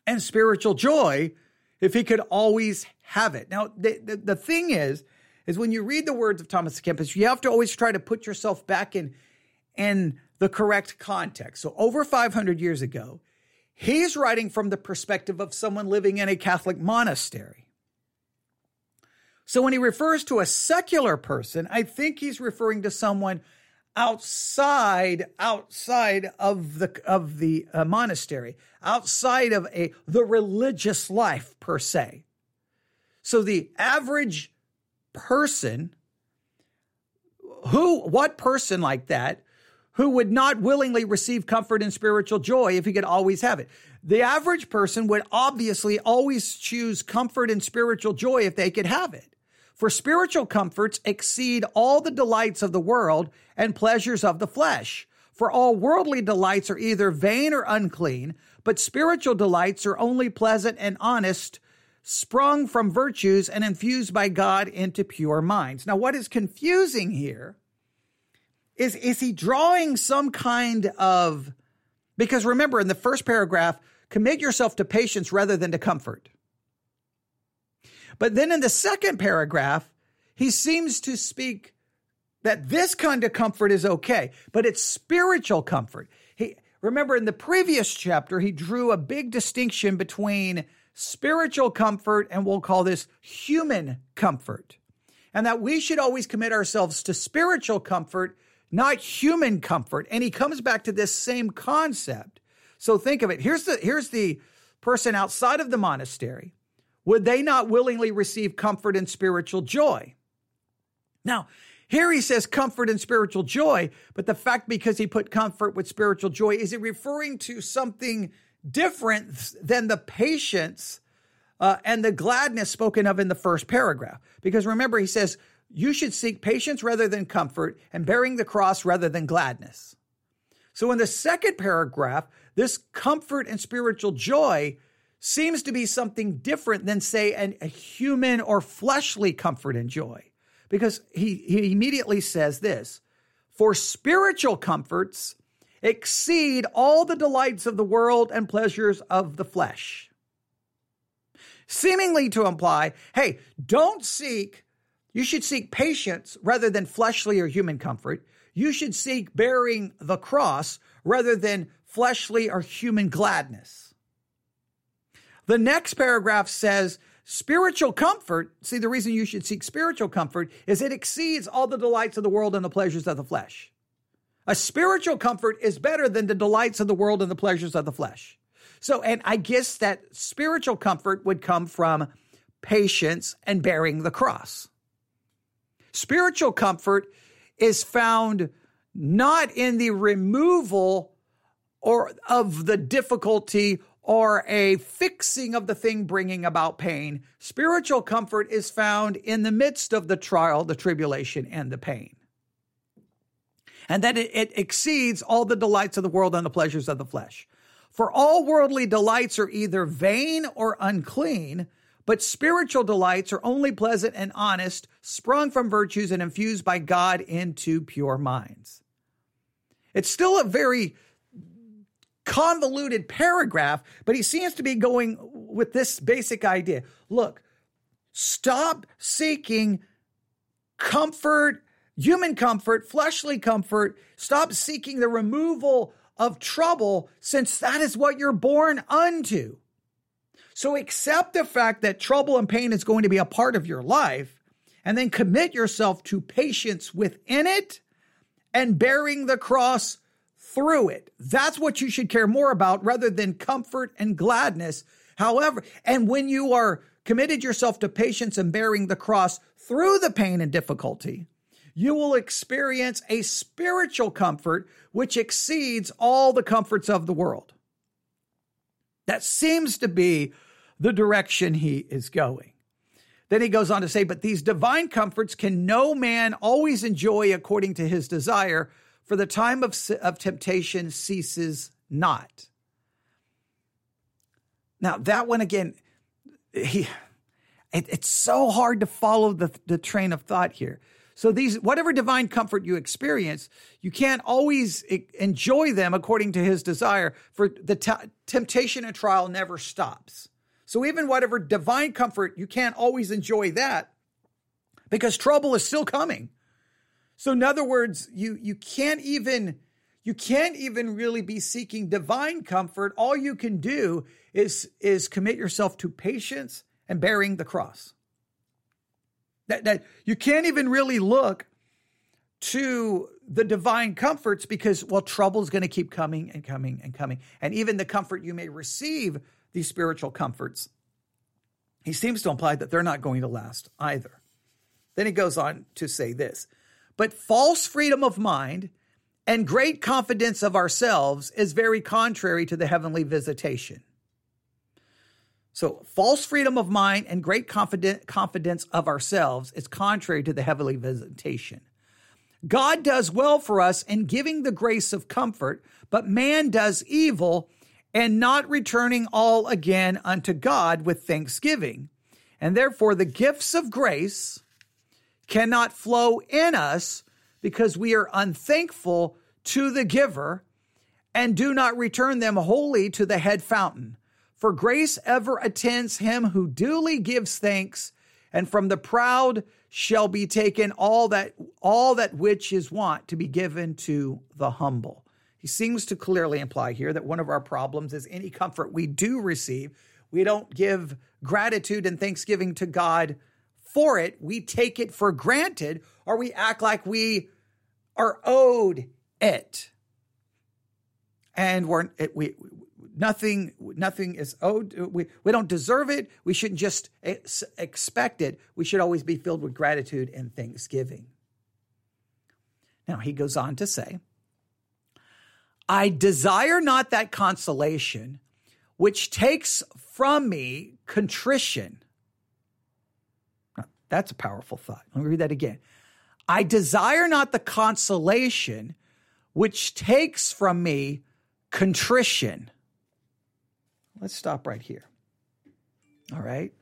and 0.07 0.21
spiritual 0.21 0.73
joy 0.73 1.31
if 1.81 1.93
he 1.93 2.03
could 2.03 2.21
always 2.29 2.85
have 3.01 3.35
it. 3.35 3.49
Now, 3.49 3.71
the, 3.77 3.99
the, 4.03 4.17
the 4.17 4.35
thing 4.35 4.71
is, 4.71 5.03
is 5.45 5.59
when 5.59 5.71
you 5.71 5.83
read 5.83 6.05
the 6.05 6.13
words 6.13 6.41
of 6.41 6.47
Thomas 6.47 6.81
Kempis, 6.81 7.15
you 7.15 7.27
have 7.27 7.41
to 7.41 7.49
always 7.49 7.75
try 7.75 7.91
to 7.91 7.99
put 7.99 8.25
yourself 8.25 8.65
back 8.65 8.95
in, 8.95 9.13
in 9.75 10.19
the 10.39 10.49
correct 10.49 10.97
context. 10.97 11.61
So 11.61 11.73
over 11.77 12.03
500 12.03 12.59
years 12.59 12.81
ago, 12.81 13.21
he's 13.73 14.17
writing 14.17 14.49
from 14.49 14.69
the 14.69 14.77
perspective 14.77 15.39
of 15.39 15.53
someone 15.53 15.87
living 15.87 16.17
in 16.17 16.29
a 16.29 16.35
Catholic 16.35 16.79
monastery. 16.79 17.67
So 19.45 19.61
when 19.61 19.73
he 19.73 19.79
refers 19.79 20.23
to 20.25 20.39
a 20.39 20.45
secular 20.45 21.17
person, 21.17 21.67
I 21.69 21.83
think 21.83 22.19
he's 22.19 22.39
referring 22.39 22.81
to 22.81 22.91
someone 22.91 23.41
outside 23.95 25.25
outside 25.39 26.31
of 26.37 26.79
the 26.79 27.01
of 27.05 27.39
the 27.39 27.65
uh, 27.73 27.85
monastery 27.85 28.57
outside 28.83 29.53
of 29.53 29.67
a 29.73 29.93
the 30.07 30.23
religious 30.23 31.09
life 31.09 31.57
per 31.59 31.79
se. 31.79 32.23
So 33.21 33.41
the 33.41 33.71
average 33.77 34.51
person 35.13 35.95
who 37.67 38.01
what 38.01 38.37
person 38.37 38.81
like 38.81 39.07
that 39.07 39.41
who 39.93 40.09
would 40.09 40.31
not 40.31 40.59
willingly 40.59 41.05
receive 41.05 41.45
comfort 41.45 41.81
and 41.81 41.93
spiritual 41.93 42.39
joy 42.39 42.73
if 42.73 42.83
he 42.83 42.91
could 42.91 43.05
always 43.05 43.41
have 43.41 43.59
it? 43.59 43.69
The 44.03 44.21
average 44.21 44.69
person 44.69 45.07
would 45.07 45.23
obviously 45.31 45.99
always 45.99 46.55
choose 46.55 47.01
comfort 47.01 47.49
and 47.49 47.63
spiritual 47.63 48.13
joy 48.13 48.41
if 48.41 48.57
they 48.57 48.69
could 48.71 48.85
have 48.85 49.13
it 49.13 49.34
for 49.75 49.89
spiritual 49.89 50.45
comforts 50.45 51.01
exceed 51.03 51.65
all 51.73 51.99
the 51.99 52.09
delights 52.09 52.61
of 52.61 52.71
the 52.71 52.79
world 52.79 53.29
and 53.57 53.75
pleasures 53.75 54.23
of 54.23 54.39
the 54.39 54.47
flesh. 54.47 55.07
For 55.33 55.51
all 55.51 55.75
worldly 55.75 56.21
delights 56.21 56.69
are 56.69 56.77
either 56.77 57.11
vain 57.11 57.53
or 57.53 57.65
unclean, 57.67 58.35
but 58.63 58.79
spiritual 58.79 59.35
delights 59.35 59.85
are 59.85 59.97
only 59.97 60.29
pleasant 60.29 60.77
and 60.79 60.95
honest, 61.01 61.59
sprung 62.01 62.67
from 62.67 62.89
virtues 62.89 63.49
and 63.49 63.63
infused 63.63 64.13
by 64.13 64.29
God 64.29 64.69
into 64.69 65.03
pure 65.03 65.41
minds. 65.41 65.85
Now, 65.85 65.97
what 65.97 66.15
is 66.15 66.29
confusing 66.29 67.11
here 67.11 67.57
is, 68.77 68.95
is 68.95 69.19
he 69.19 69.33
drawing 69.33 69.97
some 69.97 70.31
kind 70.31 70.85
of, 70.97 71.51
because 72.15 72.45
remember 72.45 72.79
in 72.79 72.87
the 72.87 72.95
first 72.95 73.25
paragraph, 73.25 73.77
commit 74.09 74.39
yourself 74.39 74.77
to 74.77 74.85
patience 74.85 75.33
rather 75.33 75.57
than 75.57 75.71
to 75.73 75.77
comfort. 75.77 76.29
But 78.17 78.35
then 78.35 78.51
in 78.51 78.59
the 78.59 78.69
second 78.69 79.17
paragraph, 79.17 79.89
he 80.35 80.49
seems 80.51 80.99
to 81.01 81.15
speak 81.15 81.73
that 82.43 82.69
this 82.69 82.93
kind 82.93 83.23
of 83.23 83.33
comfort 83.33 83.71
is 83.71 83.85
okay, 83.85 84.31
but 84.51 84.65
it's 84.65 84.81
spiritual 84.81 85.63
comfort. 85.63 86.09
He 86.35 86.55
remember 86.81 87.15
in 87.15 87.25
the 87.25 87.33
previous 87.33 87.93
chapter, 87.93 88.39
he 88.39 88.51
drew 88.51 88.91
a 88.91 88.97
big 88.97 89.31
distinction 89.31 89.97
between 89.97 90.65
spiritual 90.93 91.71
comfort 91.71 92.27
and 92.29 92.45
we'll 92.45 92.61
call 92.61 92.83
this 92.83 93.07
human 93.21 93.97
comfort. 94.13 94.77
And 95.33 95.45
that 95.45 95.59
we 95.59 95.81
should 95.81 95.99
always 95.99 96.27
commit 96.27 96.53
ourselves 96.53 97.03
to 97.03 97.13
spiritual 97.13 97.81
comfort, 97.81 98.37
not 98.71 98.99
human 98.99 99.59
comfort. 99.59 100.07
And 100.09 100.23
he 100.23 100.31
comes 100.31 100.61
back 100.61 100.85
to 100.85 100.93
this 100.93 101.13
same 101.13 101.49
concept. 101.49 102.39
So 102.77 102.97
think 102.97 103.21
of 103.21 103.31
it. 103.31 103.41
Here's 103.41 103.63
the 103.63 103.77
here's 103.81 104.09
the 104.09 104.39
person 104.79 105.15
outside 105.15 105.59
of 105.59 105.71
the 105.71 105.77
monastery. 105.77 106.53
Would 107.05 107.25
they 107.25 107.41
not 107.41 107.69
willingly 107.69 108.11
receive 108.11 108.55
comfort 108.55 108.97
and 108.97 109.07
spiritual 109.07 109.61
joy? 109.61 110.15
Now, 111.23 111.47
here 111.87 112.11
he 112.11 112.21
says 112.21 112.47
comfort 112.47 112.89
and 112.89 112.99
spiritual 112.99 113.43
joy, 113.43 113.91
but 114.15 114.25
the 114.25 114.33
fact 114.33 114.67
because 114.67 114.97
he 114.97 115.05
put 115.05 115.29
comfort 115.29 115.75
with 115.75 115.87
spiritual 115.87 116.31
joy, 116.31 116.55
is 116.55 116.71
he 116.71 116.77
referring 116.77 117.37
to 117.39 117.61
something 117.61 118.31
different 118.69 119.53
than 119.61 119.87
the 119.87 119.97
patience 119.97 120.99
uh, 121.59 121.77
and 121.85 122.03
the 122.03 122.11
gladness 122.11 122.71
spoken 122.71 123.05
of 123.05 123.19
in 123.19 123.27
the 123.27 123.35
first 123.35 123.67
paragraph? 123.67 124.19
Because 124.41 124.65
remember, 124.65 124.97
he 124.97 125.05
says, 125.05 125.37
you 125.71 125.93
should 125.93 126.13
seek 126.13 126.41
patience 126.41 126.83
rather 126.83 127.07
than 127.07 127.25
comfort 127.25 127.79
and 127.93 128.05
bearing 128.05 128.35
the 128.35 128.45
cross 128.45 128.85
rather 128.85 129.09
than 129.09 129.25
gladness. 129.25 129.95
So 130.73 130.91
in 130.91 130.97
the 130.97 131.07
second 131.07 131.57
paragraph, 131.57 132.27
this 132.55 132.77
comfort 132.93 133.47
and 133.47 133.59
spiritual 133.59 134.11
joy 134.11 134.77
seems 135.25 135.63
to 135.63 135.71
be 135.71 135.87
something 135.87 136.37
different 136.37 136.85
than, 136.85 137.01
say, 137.01 137.33
an, 137.33 137.55
a 137.59 137.65
human 137.65 138.39
or 138.39 138.61
fleshly 138.61 139.33
comfort 139.33 139.75
and 139.75 139.89
joy. 139.89 140.23
Because 140.69 141.01
he, 141.15 141.33
he 141.47 141.71
immediately 141.71 142.21
says 142.21 142.59
this 142.59 143.01
For 143.51 143.73
spiritual 143.73 144.55
comforts 144.55 145.35
exceed 145.81 146.67
all 146.75 147.05
the 147.05 147.15
delights 147.15 147.65
of 147.65 147.75
the 147.75 147.83
world 147.83 148.31
and 148.31 148.47
pleasures 148.47 149.01
of 149.01 149.35
the 149.35 149.45
flesh. 149.45 150.11
Seemingly 151.65 152.29
to 152.29 152.45
imply, 152.45 152.93
hey, 153.15 153.39
don't 153.63 154.05
seek, 154.05 154.63
you 155.11 155.23
should 155.23 155.43
seek 155.43 155.71
patience 155.71 156.37
rather 156.43 156.69
than 156.69 156.85
fleshly 156.85 157.39
or 157.39 157.47
human 157.47 157.79
comfort. 157.79 158.23
You 158.53 158.71
should 158.71 158.93
seek 158.93 159.35
bearing 159.35 159.93
the 159.99 160.17
cross 160.17 160.77
rather 161.03 161.35
than 161.35 161.71
fleshly 161.83 162.51
or 162.51 162.61
human 162.61 163.09
gladness. 163.09 163.84
The 165.45 165.57
next 165.57 165.93
paragraph 165.95 166.47
says, 166.47 166.99
Spiritual 167.27 167.91
comfort, 167.91 168.53
see, 168.61 168.77
the 168.77 168.87
reason 168.87 169.11
you 169.11 169.25
should 169.25 169.45
seek 169.45 169.63
spiritual 169.63 170.07
comfort 170.07 170.51
is 170.67 170.79
it 170.81 170.91
exceeds 170.91 171.47
all 171.47 171.65
the 171.65 171.77
delights 171.77 172.17
of 172.17 172.23
the 172.23 172.29
world 172.29 172.55
and 172.55 172.63
the 172.63 172.69
pleasures 172.69 173.07
of 173.07 173.17
the 173.17 173.23
flesh. 173.23 173.71
A 174.45 174.53
spiritual 174.53 175.17
comfort 175.17 175.57
is 175.59 175.79
better 175.79 176.07
than 176.07 176.27
the 176.27 176.35
delights 176.35 176.79
of 176.79 176.87
the 176.87 176.93
world 176.93 177.23
and 177.23 177.31
the 177.31 177.35
pleasures 177.35 177.73
of 177.73 177.85
the 177.85 177.91
flesh. 177.91 178.37
So, 178.79 179.01
and 179.01 179.23
I 179.25 179.37
guess 179.37 179.77
that 179.77 180.03
spiritual 180.11 180.75
comfort 180.75 181.25
would 181.25 181.41
come 181.41 181.65
from 181.65 182.09
patience 182.61 183.35
and 183.41 183.63
bearing 183.63 184.03
the 184.03 184.11
cross. 184.11 184.67
Spiritual 185.93 186.51
comfort 186.51 187.07
is 187.57 187.83
found 187.83 188.49
not 188.93 189.51
in 189.51 189.79
the 189.79 189.89
removal 189.89 191.11
or 191.81 192.11
of 192.29 192.67
the 192.67 192.77
difficulty 192.77 193.79
or 194.05 194.45
a 194.47 194.77
fixing 194.77 195.55
of 195.55 195.65
the 195.65 195.73
thing 195.73 196.05
bringing 196.05 196.45
about 196.45 196.77
pain. 196.77 197.23
Spiritual 197.39 198.03
comfort 198.03 198.51
is 198.51 198.69
found 198.69 199.15
in 199.15 199.41
the 199.41 199.51
midst 199.51 199.93
of 199.93 200.07
the 200.07 200.15
trial, 200.15 200.63
the 200.63 200.75
tribulation, 200.75 201.47
and 201.47 201.71
the 201.71 201.77
pain. 201.77 202.15
And 203.89 204.03
that 204.03 204.15
it, 204.15 204.29
it, 204.33 204.57
exceeds 204.57 205.23
all 205.23 205.43
the 205.43 205.55
delights 205.55 205.97
of 205.97 206.03
the 206.03 206.09
world 206.09 206.35
and 206.35 206.45
the 206.45 206.51
pleasures 206.51 206.87
of 206.87 206.99
the 206.99 207.05
flesh. 207.05 207.47
For 207.89 208.11
all 208.11 208.45
worldly 208.45 208.85
delights 208.85 209.39
are 209.39 209.49
either 209.49 209.85
vain 209.85 210.45
or 210.53 210.77
unclean, 210.79 211.67
but 212.05 212.21
spiritual 212.21 212.83
delights 212.83 213.33
are 213.33 213.41
only 213.43 213.71
pleasant 213.71 214.13
and 214.15 214.31
honest, 214.35 214.87
sprung 215.01 215.49
from 215.49 215.69
virtues 215.69 216.11
and 216.11 216.21
infused 216.21 216.63
by 216.63 216.77
God 216.77 217.21
into 217.21 217.81
pure 217.81 218.19
minds. 218.19 218.83
It's 219.95 220.09
still 220.09 220.39
a 220.39 220.43
very 220.43 220.95
convoluted 222.25 223.07
paragraph, 223.07 223.83
but 224.03 224.15
he 224.15 224.23
seems 224.23 224.55
to 224.55 224.63
be 224.63 224.75
going 224.75 225.17
with 225.21 225.71
this 225.71 225.99
basic 225.99 226.43
idea. 226.43 226.83
Look, 227.09 227.41
stop 228.11 228.85
seeking 228.97 229.81
comfort, 230.77 231.63
human 231.95 232.35
comfort, 232.35 232.89
fleshly 232.89 233.39
comfort. 233.39 233.97
Stop 234.17 234.53
seeking 234.53 234.99
the 234.99 235.07
removal 235.07 235.93
of 236.17 236.39
trouble, 236.39 237.09
since 237.19 237.57
that 237.59 237.81
is 237.81 237.97
what 237.97 238.17
you're 238.17 238.31
born 238.31 238.83
unto. 238.89 239.57
So 240.53 240.75
accept 240.75 241.33
the 241.33 241.43
fact 241.43 241.81
that 241.81 241.99
trouble 241.99 242.37
and 242.37 242.47
pain 242.47 242.71
is 242.71 242.85
going 242.85 243.03
to 243.03 243.09
be 243.09 243.17
a 243.17 243.25
part 243.25 243.55
of 243.55 243.67
your 243.67 243.83
life, 243.83 244.41
and 244.85 244.97
then 244.97 245.09
commit 245.09 245.53
yourself 245.53 246.03
to 246.03 246.21
patience 246.21 246.93
within 246.93 247.47
it 247.47 247.81
and 248.53 248.79
bearing 248.79 249.25
the 249.25 249.37
cross 249.37 249.97
through 250.55 250.89
it. 250.89 251.11
That's 251.19 251.59
what 251.59 251.81
you 251.81 251.89
should 251.89 252.09
care 252.09 252.27
more 252.27 252.49
about 252.49 252.83
rather 252.83 253.09
than 253.09 253.33
comfort 253.33 253.93
and 253.99 254.17
gladness. 254.17 254.85
However, 255.17 255.63
and 255.83 256.07
when 256.07 256.29
you 256.29 256.53
are 256.53 256.81
committed 257.03 257.43
yourself 257.43 257.77
to 257.79 257.89
patience 257.89 258.37
and 258.37 258.51
bearing 258.51 258.87
the 258.87 258.95
cross 258.95 259.39
through 259.57 259.99
the 259.99 260.11
pain 260.11 260.41
and 260.41 260.51
difficulty, 260.51 261.27
you 261.75 261.93
will 261.93 262.13
experience 262.13 263.03
a 263.09 263.21
spiritual 263.21 264.09
comfort 264.09 264.67
which 264.93 265.17
exceeds 265.17 265.91
all 265.99 266.31
the 266.31 266.41
comforts 266.41 266.89
of 266.89 267.05
the 267.05 267.13
world. 267.13 267.53
That 269.07 269.23
seems 269.23 269.77
to 269.79 269.89
be 269.89 270.33
the 270.79 270.93
direction 270.93 271.53
he 271.53 271.79
is 271.89 272.09
going. 272.09 272.53
Then 273.29 273.41
he 273.41 273.49
goes 273.49 273.71
on 273.71 273.81
to 273.81 273.89
say, 273.89 274.03
But 274.03 274.21
these 274.21 274.41
divine 274.41 274.87
comforts 274.87 275.35
can 275.35 275.65
no 275.65 275.93
man 275.93 276.33
always 276.35 276.83
enjoy 276.83 277.33
according 277.33 277.73
to 277.75 277.87
his 277.87 278.07
desire, 278.07 278.69
for 279.05 279.15
the 279.15 279.25
time 279.25 279.63
of, 279.63 279.77
of 280.01 280.19
temptation 280.19 280.91
ceases 280.91 281.71
not. 281.89 282.47
Now, 284.81 284.97
that 284.97 285.27
one 285.27 285.41
again, 285.41 285.75
he, 286.53 286.87
it, 287.71 287.85
it's 287.89 288.09
so 288.09 288.49
hard 288.49 288.81
to 288.81 288.85
follow 288.85 289.33
the, 289.33 289.51
the 289.67 289.77
train 289.77 290.11
of 290.11 290.23
thought 290.23 290.53
here. 290.53 290.79
So 291.17 291.31
these, 291.31 291.59
whatever 291.61 291.93
divine 291.93 292.27
comfort 292.27 292.65
you 292.65 292.75
experience, 292.75 293.49
you 293.81 293.89
can't 293.89 294.21
always 294.25 294.83
enjoy 294.83 295.71
them 295.71 295.93
according 295.93 296.33
to 296.33 296.43
his 296.43 296.61
desire, 296.61 297.13
for 297.31 297.47
the 297.47 297.77
t- 297.77 297.91
temptation 298.25 298.83
and 298.83 298.93
trial 298.93 299.29
never 299.29 299.57
stops. 299.57 300.27
So 300.65 300.83
even 300.83 301.07
whatever 301.07 301.39
divine 301.39 301.93
comfort, 301.93 302.33
you 302.37 302.47
can't 302.47 302.75
always 302.75 303.11
enjoy 303.11 303.51
that 303.51 303.93
because 304.89 305.15
trouble 305.15 305.55
is 305.55 305.63
still 305.65 305.85
coming. 305.85 306.29
So 307.17 307.31
in 307.31 307.43
other 307.43 307.63
words, 307.63 308.09
you 308.13 308.37
you 308.41 308.55
can't 308.55 309.01
even 309.01 309.59
you 310.03 310.13
can't 310.13 310.55
even 310.55 310.95
really 310.95 311.21
be 311.21 311.39
seeking 311.39 311.89
divine 311.89 312.43
comfort. 312.43 312.93
All 312.97 313.15
you 313.15 313.35
can 313.35 313.57
do 313.57 314.05
is 314.33 314.69
is 314.79 315.07
commit 315.07 315.37
yourself 315.37 315.77
to 315.77 315.89
patience 315.89 316.63
and 316.87 316.99
bearing 316.99 317.37
the 317.37 317.45
cross. 317.45 317.93
That 319.47 319.63
that 319.63 319.85
you 320.05 320.15
can't 320.15 320.45
even 320.45 320.69
really 320.69 320.99
look 320.99 321.47
to 322.41 323.09
the 323.27 323.43
divine 323.43 323.95
comforts 323.95 324.45
because 324.45 324.83
well 324.83 325.01
trouble 325.01 325.41
is 325.41 325.49
going 325.49 325.63
to 325.63 325.67
keep 325.67 325.89
coming 325.89 326.31
and 326.31 326.43
coming 326.43 326.79
and 326.83 326.93
coming 326.93 327.19
and 327.41 327.53
even 327.53 327.77
the 327.77 327.85
comfort 327.85 328.23
you 328.23 328.33
may 328.33 328.49
receive 328.49 329.19
these 329.53 329.67
spiritual 329.67 330.11
comforts 330.11 330.69
he 331.83 331.93
seems 331.93 332.21
to 332.21 332.29
imply 332.29 332.55
that 332.55 332.69
they're 332.69 332.83
not 332.83 333.01
going 333.01 333.21
to 333.21 333.27
last 333.27 333.69
either 333.79 334.21
then 334.95 335.05
he 335.05 335.11
goes 335.11 335.37
on 335.37 335.65
to 335.73 335.87
say 335.87 336.13
this 336.13 336.47
but 336.97 337.13
false 337.13 337.65
freedom 337.65 338.03
of 338.03 338.17
mind 338.17 338.69
and 339.27 339.47
great 339.47 339.81
confidence 339.81 340.43
of 340.43 340.55
ourselves 340.55 341.31
is 341.31 341.53
very 341.53 341.81
contrary 341.81 342.45
to 342.45 342.57
the 342.57 342.67
heavenly 342.67 343.03
visitation. 343.03 343.83
So, 345.51 345.85
false 345.87 346.25
freedom 346.25 346.57
of 346.57 346.69
mind 346.69 347.05
and 347.07 347.23
great 347.23 347.47
confidence 347.47 348.65
of 348.73 348.87
ourselves 348.87 349.53
is 349.53 349.67
contrary 349.67 350.21
to 350.23 350.33
the 350.33 350.41
heavenly 350.41 350.75
visitation. 350.75 351.61
God 352.45 352.83
does 352.83 353.09
well 353.09 353.39
for 353.39 353.61
us 353.61 353.81
in 353.83 354.05
giving 354.05 354.43
the 354.43 354.51
grace 354.51 354.91
of 354.91 355.07
comfort, 355.07 355.63
but 355.89 356.07
man 356.07 356.49
does 356.49 356.83
evil 356.87 357.49
and 357.93 358.19
not 358.19 358.49
returning 358.49 359.07
all 359.13 359.47
again 359.47 360.01
unto 360.03 360.33
God 360.33 360.85
with 360.85 361.03
thanksgiving. 361.03 361.87
And 362.41 362.55
therefore, 362.55 362.93
the 362.93 363.05
gifts 363.05 363.55
of 363.55 363.71
grace, 363.71 364.43
cannot 365.27 365.73
flow 365.73 366.19
in 366.29 366.55
us 366.55 367.03
because 367.41 367.77
we 367.77 367.93
are 367.95 368.09
unthankful 368.13 369.17
to 369.43 369.71
the 369.71 369.85
giver 369.85 370.43
and 371.13 371.35
do 371.35 371.53
not 371.53 371.77
return 371.77 372.19
them 372.19 372.35
wholly 372.35 372.89
to 372.89 373.05
the 373.05 373.17
head 373.17 373.41
fountain. 373.41 373.97
For 374.35 374.51
grace 374.51 374.99
ever 375.05 375.37
attends 375.37 375.97
him 375.97 376.25
who 376.25 376.47
duly 376.47 376.99
gives 376.99 377.39
thanks, 377.39 377.93
and 378.33 378.49
from 378.49 378.67
the 378.67 378.77
proud 378.77 379.43
shall 379.69 380.07
be 380.07 380.27
taken 380.27 380.71
all 380.73 381.07
that 381.07 381.33
all 381.61 381.95
that 381.95 382.13
which 382.13 382.51
is 382.51 382.71
wont 382.71 383.07
to 383.07 383.15
be 383.15 383.27
given 383.27 383.75
to 383.75 384.19
the 384.35 384.51
humble. 384.51 385.05
He 385.37 385.47
seems 385.47 385.85
to 385.85 385.95
clearly 385.95 386.39
imply 386.39 386.73
here 386.73 386.91
that 386.91 387.05
one 387.05 387.19
of 387.19 387.29
our 387.29 387.39
problems 387.39 387.93
is 387.93 388.07
any 388.11 388.29
comfort 388.29 388.73
we 388.73 388.87
do 388.87 389.21
receive, 389.21 389.71
we 390.11 390.23
don't 390.23 390.53
give 390.53 390.97
gratitude 391.23 391.85
and 391.85 391.99
thanksgiving 391.99 392.55
to 392.55 392.65
God 392.65 393.15
for 393.75 393.99
it, 393.99 394.15
we 394.21 394.39
take 394.39 394.79
it 394.79 394.93
for 394.93 395.11
granted 395.11 395.81
or 396.05 396.15
we 396.15 396.31
act 396.31 396.61
like 396.61 396.85
we 396.85 397.27
are 397.97 398.21
owed 398.23 398.85
it. 399.19 399.69
And 401.35 401.67
we're, 401.67 401.89
it, 401.97 402.15
we, 402.15 402.35
nothing 402.95 403.51
nothing 403.59 404.15
is 404.15 404.37
owed 404.41 404.73
we, 404.77 405.07
we 405.25 405.33
don't 405.33 405.49
deserve 405.49 405.89
it. 405.89 406.09
We 406.23 406.33
shouldn't 406.33 406.61
just 406.61 406.89
ex- 407.03 407.43
expect 407.57 408.21
it. 408.21 408.39
We 408.55 408.63
should 408.63 408.79
always 408.79 409.03
be 409.03 409.17
filled 409.17 409.41
with 409.41 409.53
gratitude 409.53 410.09
and 410.15 410.33
thanksgiving. 410.33 411.07
Now 412.87 412.99
he 412.99 413.11
goes 413.11 413.35
on 413.35 413.57
to 413.57 413.67
say 413.67 413.99
i 415.67 415.89
desire 415.89 416.61
not 416.61 416.91
that 416.91 417.11
consolation 417.11 418.19
which 418.77 419.09
takes 419.09 419.63
from 419.75 420.29
me 420.29 420.75
contrition 420.85 421.81
that's 423.89 424.11
a 424.11 424.15
powerful 424.15 424.57
thought 424.57 424.83
let 424.93 425.03
me 425.03 425.09
read 425.09 425.19
that 425.19 425.31
again 425.31 425.59
i 426.27 426.43
desire 426.43 427.07
not 427.07 427.31
the 427.31 427.39
consolation 427.39 428.75
which 429.33 429.73
takes 429.73 430.31
from 430.31 430.63
me 430.63 431.03
contrition 431.51 432.49
Let's 433.99 434.15
stop 434.15 434.45
right 434.45 434.61
here. 434.61 434.85
All 436.13 436.21
right. 436.21 436.53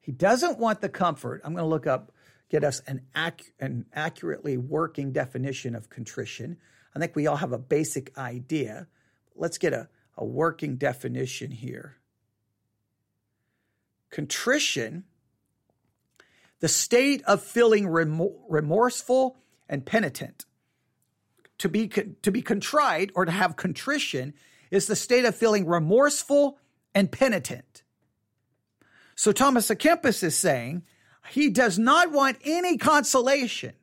He 0.00 0.12
doesn't 0.12 0.58
want 0.58 0.80
the 0.80 0.88
comfort. 0.88 1.40
I'm 1.44 1.54
going 1.54 1.64
to 1.64 1.68
look 1.68 1.86
up, 1.86 2.12
get 2.50 2.64
us 2.64 2.80
an, 2.86 3.02
ac- 3.16 3.52
an 3.60 3.86
accurately 3.94 4.56
working 4.56 5.12
definition 5.12 5.74
of 5.74 5.88
contrition. 5.88 6.58
I 6.94 6.98
think 6.98 7.16
we 7.16 7.26
all 7.26 7.36
have 7.36 7.52
a 7.52 7.58
basic 7.58 8.16
idea. 8.18 8.88
Let's 9.34 9.58
get 9.58 9.72
a, 9.72 9.88
a 10.16 10.24
working 10.24 10.76
definition 10.76 11.50
here. 11.50 11.96
Contrition, 14.10 15.04
the 16.64 16.68
state 16.68 17.22
of 17.26 17.42
feeling 17.42 17.86
remorseful 17.86 19.36
and 19.68 19.84
penitent. 19.84 20.46
To 21.58 21.68
be, 21.68 21.88
to 21.88 22.30
be 22.30 22.40
contrite 22.40 23.10
or 23.14 23.26
to 23.26 23.30
have 23.30 23.56
contrition 23.56 24.32
is 24.70 24.86
the 24.86 24.96
state 24.96 25.26
of 25.26 25.36
feeling 25.36 25.66
remorseful 25.66 26.58
and 26.94 27.12
penitent. 27.12 27.82
So 29.14 29.30
Thomas 29.30 29.68
à 29.68 29.76
Kempis 29.76 30.22
is 30.22 30.38
saying 30.38 30.84
he 31.28 31.50
does 31.50 31.78
not 31.78 32.10
want 32.12 32.38
any 32.42 32.78
consolation. 32.78 33.74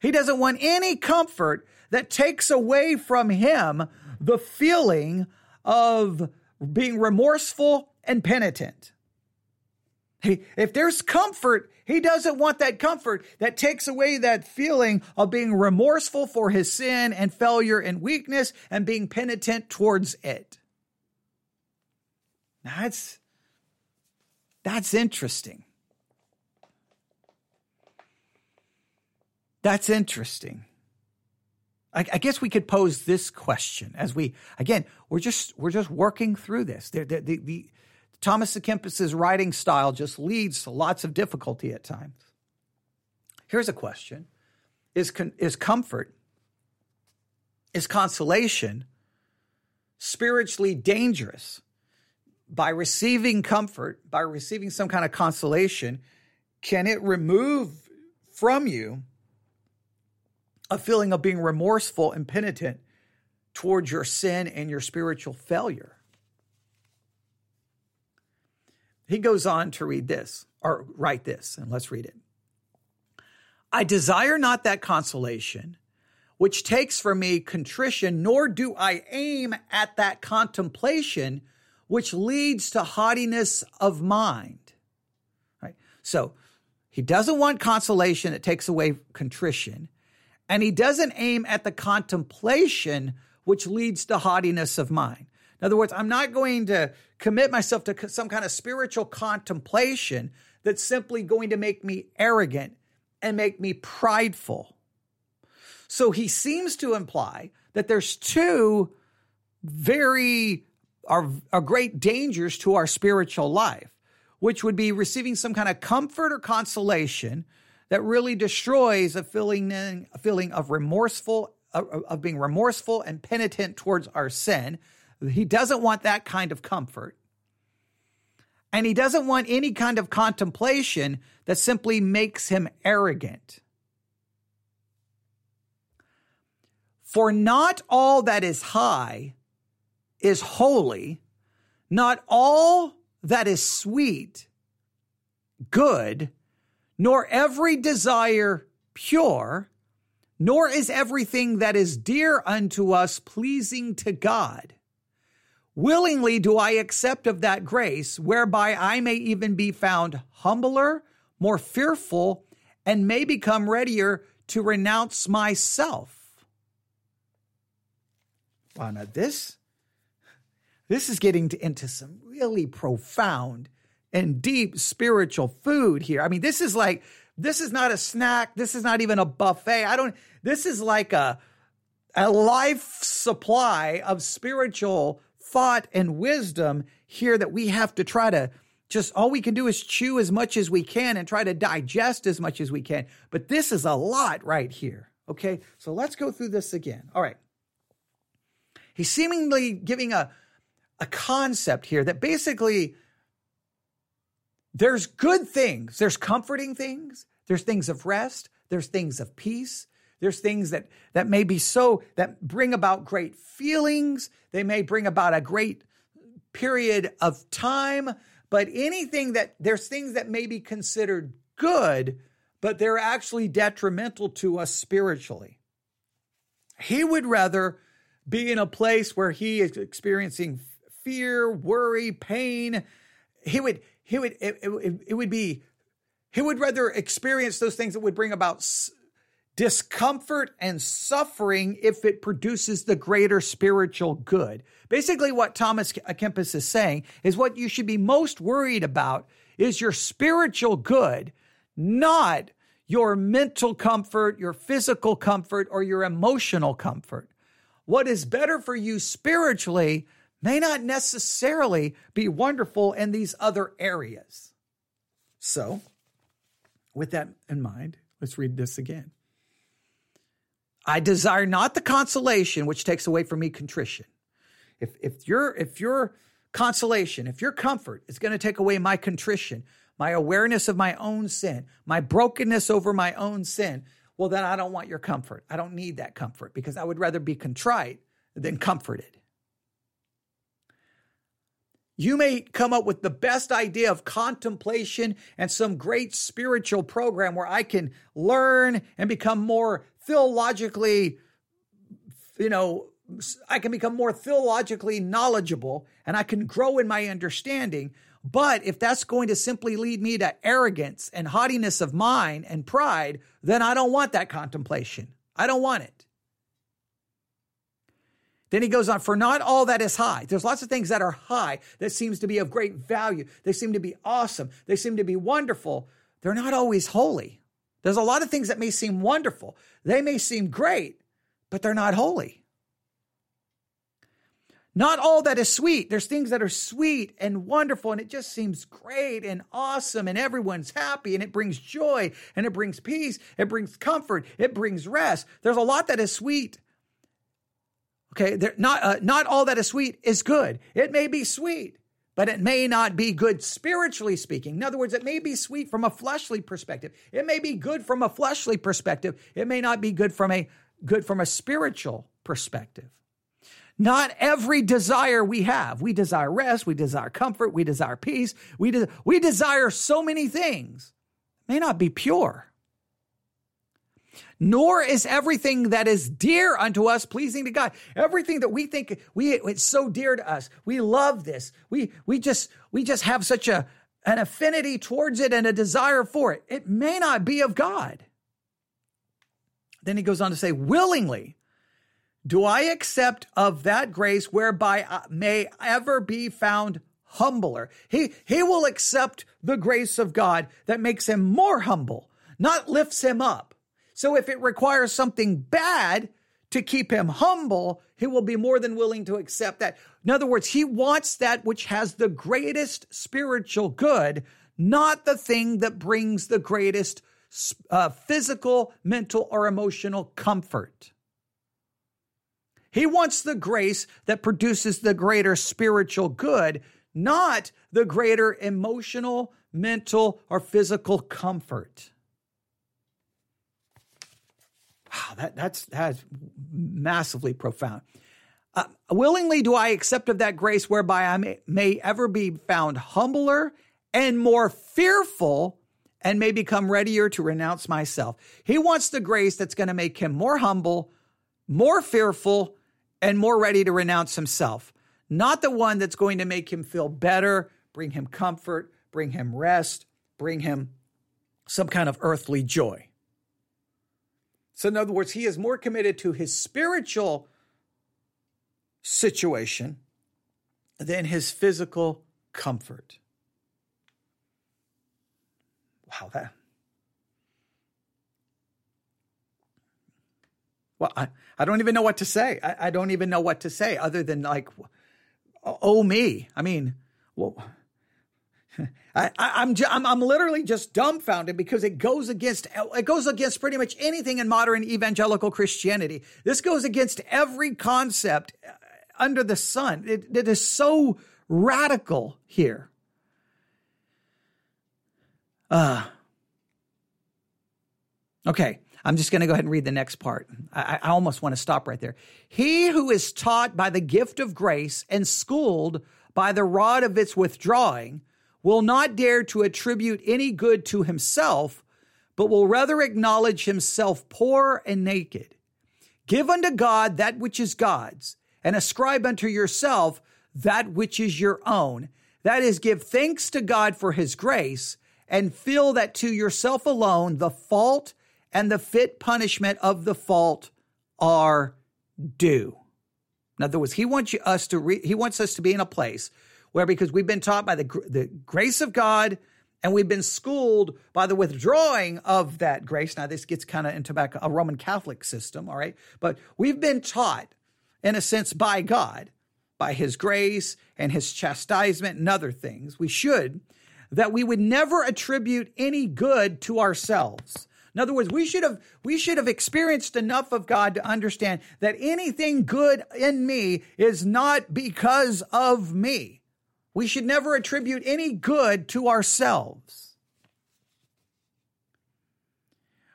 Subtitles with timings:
[0.00, 3.88] He doesn't want any comfort that takes away from him
[4.20, 5.26] the feeling
[5.64, 6.30] of
[6.72, 8.92] being remorseful and penitent.
[10.22, 15.30] He, if there's comfort, he doesn't want that comfort that takes away that feeling of
[15.30, 20.58] being remorseful for his sin and failure and weakness and being penitent towards it.
[22.64, 23.18] That's
[24.62, 25.64] that's interesting.
[29.62, 30.64] That's interesting.
[31.92, 35.90] I, I, guess we could pose this question as we again we're just we're just
[35.90, 36.90] working through this.
[36.90, 37.70] The, the, the, the
[38.20, 42.14] Thomas Kempis's writing style just leads to lots of difficulty at times.
[43.46, 44.26] Here's a question:
[44.94, 46.14] Is is comfort,
[47.72, 48.84] is consolation,
[49.98, 51.62] spiritually dangerous?
[52.50, 56.00] by receiving comfort, by receiving some kind of consolation,
[56.60, 57.70] can it remove
[58.32, 59.02] from you
[60.68, 62.80] a feeling of being remorseful and penitent
[63.54, 65.96] towards your sin and your spiritual failure?
[69.10, 72.14] He goes on to read this or write this, and let's read it.
[73.72, 75.76] I desire not that consolation
[76.36, 81.42] which takes from me contrition, nor do I aim at that contemplation
[81.88, 84.74] which leads to haughtiness of mind.
[85.60, 85.74] Right?
[86.02, 86.34] So
[86.88, 89.88] he doesn't want consolation that takes away contrition,
[90.48, 95.26] and he doesn't aim at the contemplation which leads to haughtiness of mind.
[95.60, 100.32] In other words, I'm not going to commit myself to some kind of spiritual contemplation
[100.62, 102.76] that's simply going to make me arrogant
[103.22, 104.76] and make me prideful.
[105.88, 108.90] So he seems to imply that there's two
[109.62, 110.64] very
[111.06, 113.90] are, are great dangers to our spiritual life,
[114.38, 117.44] which would be receiving some kind of comfort or consolation
[117.88, 124.06] that really destroys a feeling, a feeling of remorseful, of being remorseful and penitent towards
[124.08, 124.78] our sin.
[125.28, 127.16] He doesn't want that kind of comfort.
[128.72, 133.60] And he doesn't want any kind of contemplation that simply makes him arrogant.
[137.02, 139.34] For not all that is high
[140.20, 141.20] is holy,
[141.90, 144.46] not all that is sweet,
[145.70, 146.30] good,
[146.96, 149.70] nor every desire pure,
[150.38, 154.74] nor is everything that is dear unto us pleasing to God.
[155.74, 161.04] Willingly do I accept of that grace, whereby I may even be found humbler,
[161.38, 162.44] more fearful,
[162.84, 166.44] and may become readier to renounce myself.
[168.76, 169.56] Wow, now this
[170.88, 173.68] this is getting into some really profound
[174.12, 176.20] and deep spiritual food here.
[176.20, 177.04] I mean, this is like,
[177.38, 178.56] this is not a snack.
[178.56, 179.84] This is not even a buffet.
[179.84, 181.38] I don't, this is like a,
[182.16, 185.20] a life supply of spiritual
[185.50, 188.50] thought and wisdom here that we have to try to
[188.88, 191.54] just all we can do is chew as much as we can and try to
[191.54, 193.06] digest as much as we can.
[193.30, 195.10] But this is a lot right here.
[195.28, 195.60] Okay.
[195.78, 197.08] So let's go through this again.
[197.14, 197.36] All right.
[198.92, 200.30] He's seemingly giving a,
[200.98, 202.96] a concept here that basically
[204.74, 209.86] there's good things, there's comforting things, there's things of rest, there's things of peace,
[210.20, 215.06] there's things that that may be so that bring about great feelings, they may bring
[215.06, 215.82] about a great
[216.52, 218.10] period of time,
[218.48, 222.18] but anything that there's things that may be considered good,
[222.60, 225.58] but they're actually detrimental to us spiritually.
[226.78, 227.78] He would rather
[228.28, 230.60] be in a place where he is experiencing
[231.04, 232.84] fear, worry, pain.
[233.44, 235.62] He would, he would, it, it, it would be,
[236.30, 238.62] he would rather experience those things that would bring about
[239.60, 244.62] discomfort and suffering if it produces the greater spiritual good.
[244.88, 249.78] Basically, what Thomas Kempis is saying is what you should be most worried about is
[249.78, 251.30] your spiritual good,
[251.76, 252.52] not
[252.86, 257.28] your mental comfort, your physical comfort, or your emotional comfort.
[257.84, 260.06] What is better for you spiritually
[260.40, 264.54] may not necessarily be wonderful in these other areas.
[265.38, 265.82] So,
[266.94, 269.10] with that in mind, let's read this again.
[270.86, 274.06] I desire not the consolation which takes away from me contrition.
[274.80, 276.14] If if your if your
[276.52, 279.64] consolation, if your comfort is going to take away my contrition,
[279.98, 283.84] my awareness of my own sin, my brokenness over my own sin,
[284.16, 285.44] well then I don't want your comfort.
[285.50, 288.00] I don't need that comfort because I would rather be contrite
[288.34, 289.18] than comforted.
[292.00, 297.34] You may come up with the best idea of contemplation and some great spiritual program
[297.34, 301.18] where I can learn and become more theologically,
[302.36, 302.86] you know,
[303.48, 307.92] I can become more theologically knowledgeable and I can grow in my understanding.
[308.24, 312.66] But if that's going to simply lead me to arrogance and haughtiness of mind and
[312.66, 315.08] pride, then I don't want that contemplation.
[315.36, 316.06] I don't want it.
[318.50, 320.26] Then he goes on, for not all that is high.
[320.28, 323.26] There's lots of things that are high that seems to be of great value.
[323.44, 324.50] They seem to be awesome.
[324.66, 325.88] They seem to be wonderful.
[326.20, 327.39] They're not always holy.
[327.82, 329.56] There's a lot of things that may seem wonderful.
[329.84, 331.00] They may seem great,
[331.50, 332.44] but they're not holy.
[334.74, 335.90] Not all that is sweet.
[335.90, 340.16] There's things that are sweet and wonderful, and it just seems great and awesome, and
[340.16, 344.86] everyone's happy, and it brings joy, and it brings peace, it brings comfort, it brings
[344.86, 345.26] rest.
[345.42, 346.58] There's a lot that is sweet,
[348.12, 350.58] Okay, not uh, not all that is sweet is good.
[350.74, 351.76] It may be sweet,
[352.20, 354.56] but it may not be good spiritually speaking.
[354.56, 356.92] In other words, it may be sweet from a fleshly perspective.
[357.12, 359.18] It may be good from a fleshly perspective.
[359.34, 360.46] It may not be good from a
[360.84, 362.90] good from a spiritual perspective.
[363.78, 365.80] Not every desire we have.
[365.80, 370.28] We desire rest, we desire comfort, we desire peace, we de- we desire so many
[370.28, 370.92] things.
[371.48, 372.49] May not be pure
[374.38, 377.72] nor is everything that is dear unto us pleasing to God.
[377.94, 380.50] Everything that we think we it's so dear to us.
[380.64, 381.52] We love this.
[381.68, 383.66] We we just we just have such a
[384.04, 386.44] an affinity towards it and a desire for it.
[386.48, 388.04] It may not be of God.
[389.82, 391.36] Then he goes on to say, willingly
[392.26, 397.70] do I accept of that grace whereby I may ever be found humbler.
[397.88, 403.02] He, he will accept the grace of God that makes him more humble, not lifts
[403.02, 403.49] him up.
[404.00, 406.08] So if it requires something bad
[406.52, 409.76] to keep him humble, he will be more than willing to accept that.
[410.02, 414.24] In other words, he wants that which has the greatest spiritual good,
[414.56, 417.02] not the thing that brings the greatest
[417.68, 420.92] uh, physical, mental, or emotional comfort.
[422.70, 426.62] He wants the grace that produces the greater spiritual good,
[426.94, 431.90] not the greater emotional, mental, or physical comfort.
[434.92, 436.04] Wow, that, that's, that's
[436.52, 437.82] massively profound.
[438.54, 442.76] Uh, willingly do I accept of that grace whereby I may, may ever be found
[442.76, 443.52] humbler
[443.94, 445.58] and more fearful
[446.00, 448.16] and may become readier to renounce myself.
[448.44, 450.90] He wants the grace that's going to make him more humble,
[451.46, 452.56] more fearful,
[453.02, 454.72] and more ready to renounce himself.
[455.08, 459.34] Not the one that's going to make him feel better, bring him comfort, bring him
[459.34, 459.86] rest,
[460.18, 460.70] bring him
[461.48, 462.86] some kind of earthly joy.
[464.54, 467.28] So, in other words, he is more committed to his spiritual
[468.82, 469.78] situation
[470.78, 472.98] than his physical comfort.
[475.86, 476.32] Wow, that.
[480.78, 481.08] Well, I,
[481.38, 482.40] I don't even know what to say.
[482.42, 484.48] I, I don't even know what to say other than like,
[485.44, 486.28] oh me.
[486.34, 486.74] I mean,
[487.16, 487.36] well,
[488.94, 493.56] I, am I'm, I'm literally just dumbfounded because it goes against it goes against pretty
[493.56, 496.02] much anything in modern evangelical Christianity.
[496.24, 498.52] This goes against every concept uh,
[498.98, 499.84] under the sun.
[499.86, 502.70] It, it is so radical here.
[505.50, 505.84] Uh,
[508.26, 510.28] okay, I'm just going to go ahead and read the next part.
[510.52, 511.96] I, I almost want to stop right there.
[512.28, 515.82] He who is taught by the gift of grace and schooled
[516.14, 518.02] by the rod of its withdrawing
[518.42, 521.62] will not dare to attribute any good to himself,
[522.16, 525.34] but will rather acknowledge himself poor and naked.
[526.06, 530.00] Give unto God that which is God's, and ascribe unto yourself
[530.34, 531.88] that which is your own.
[532.22, 534.76] That is, give thanks to God for his grace
[535.08, 537.94] and feel that to yourself alone the fault
[538.32, 540.50] and the fit punishment of the fault
[540.98, 541.54] are
[542.16, 542.56] due.
[543.38, 545.66] In other words, he wants us to re- he wants us to be in a
[545.66, 546.10] place
[546.52, 549.18] where because we've been taught by the the grace of God
[549.62, 552.96] and we've been schooled by the withdrawing of that grace.
[552.96, 555.76] Now this gets kind of into back a Roman Catholic system, all right?
[556.00, 557.28] But we've been taught
[557.82, 559.10] in a sense by God,
[559.58, 562.78] by his grace and his chastisement and other things.
[562.78, 563.40] We should
[563.92, 567.48] that we would never attribute any good to ourselves.
[567.74, 571.40] In other words, we should have we should have experienced enough of God to understand
[571.60, 576.19] that anything good in me is not because of me.
[576.72, 579.96] We should never attribute any good to ourselves.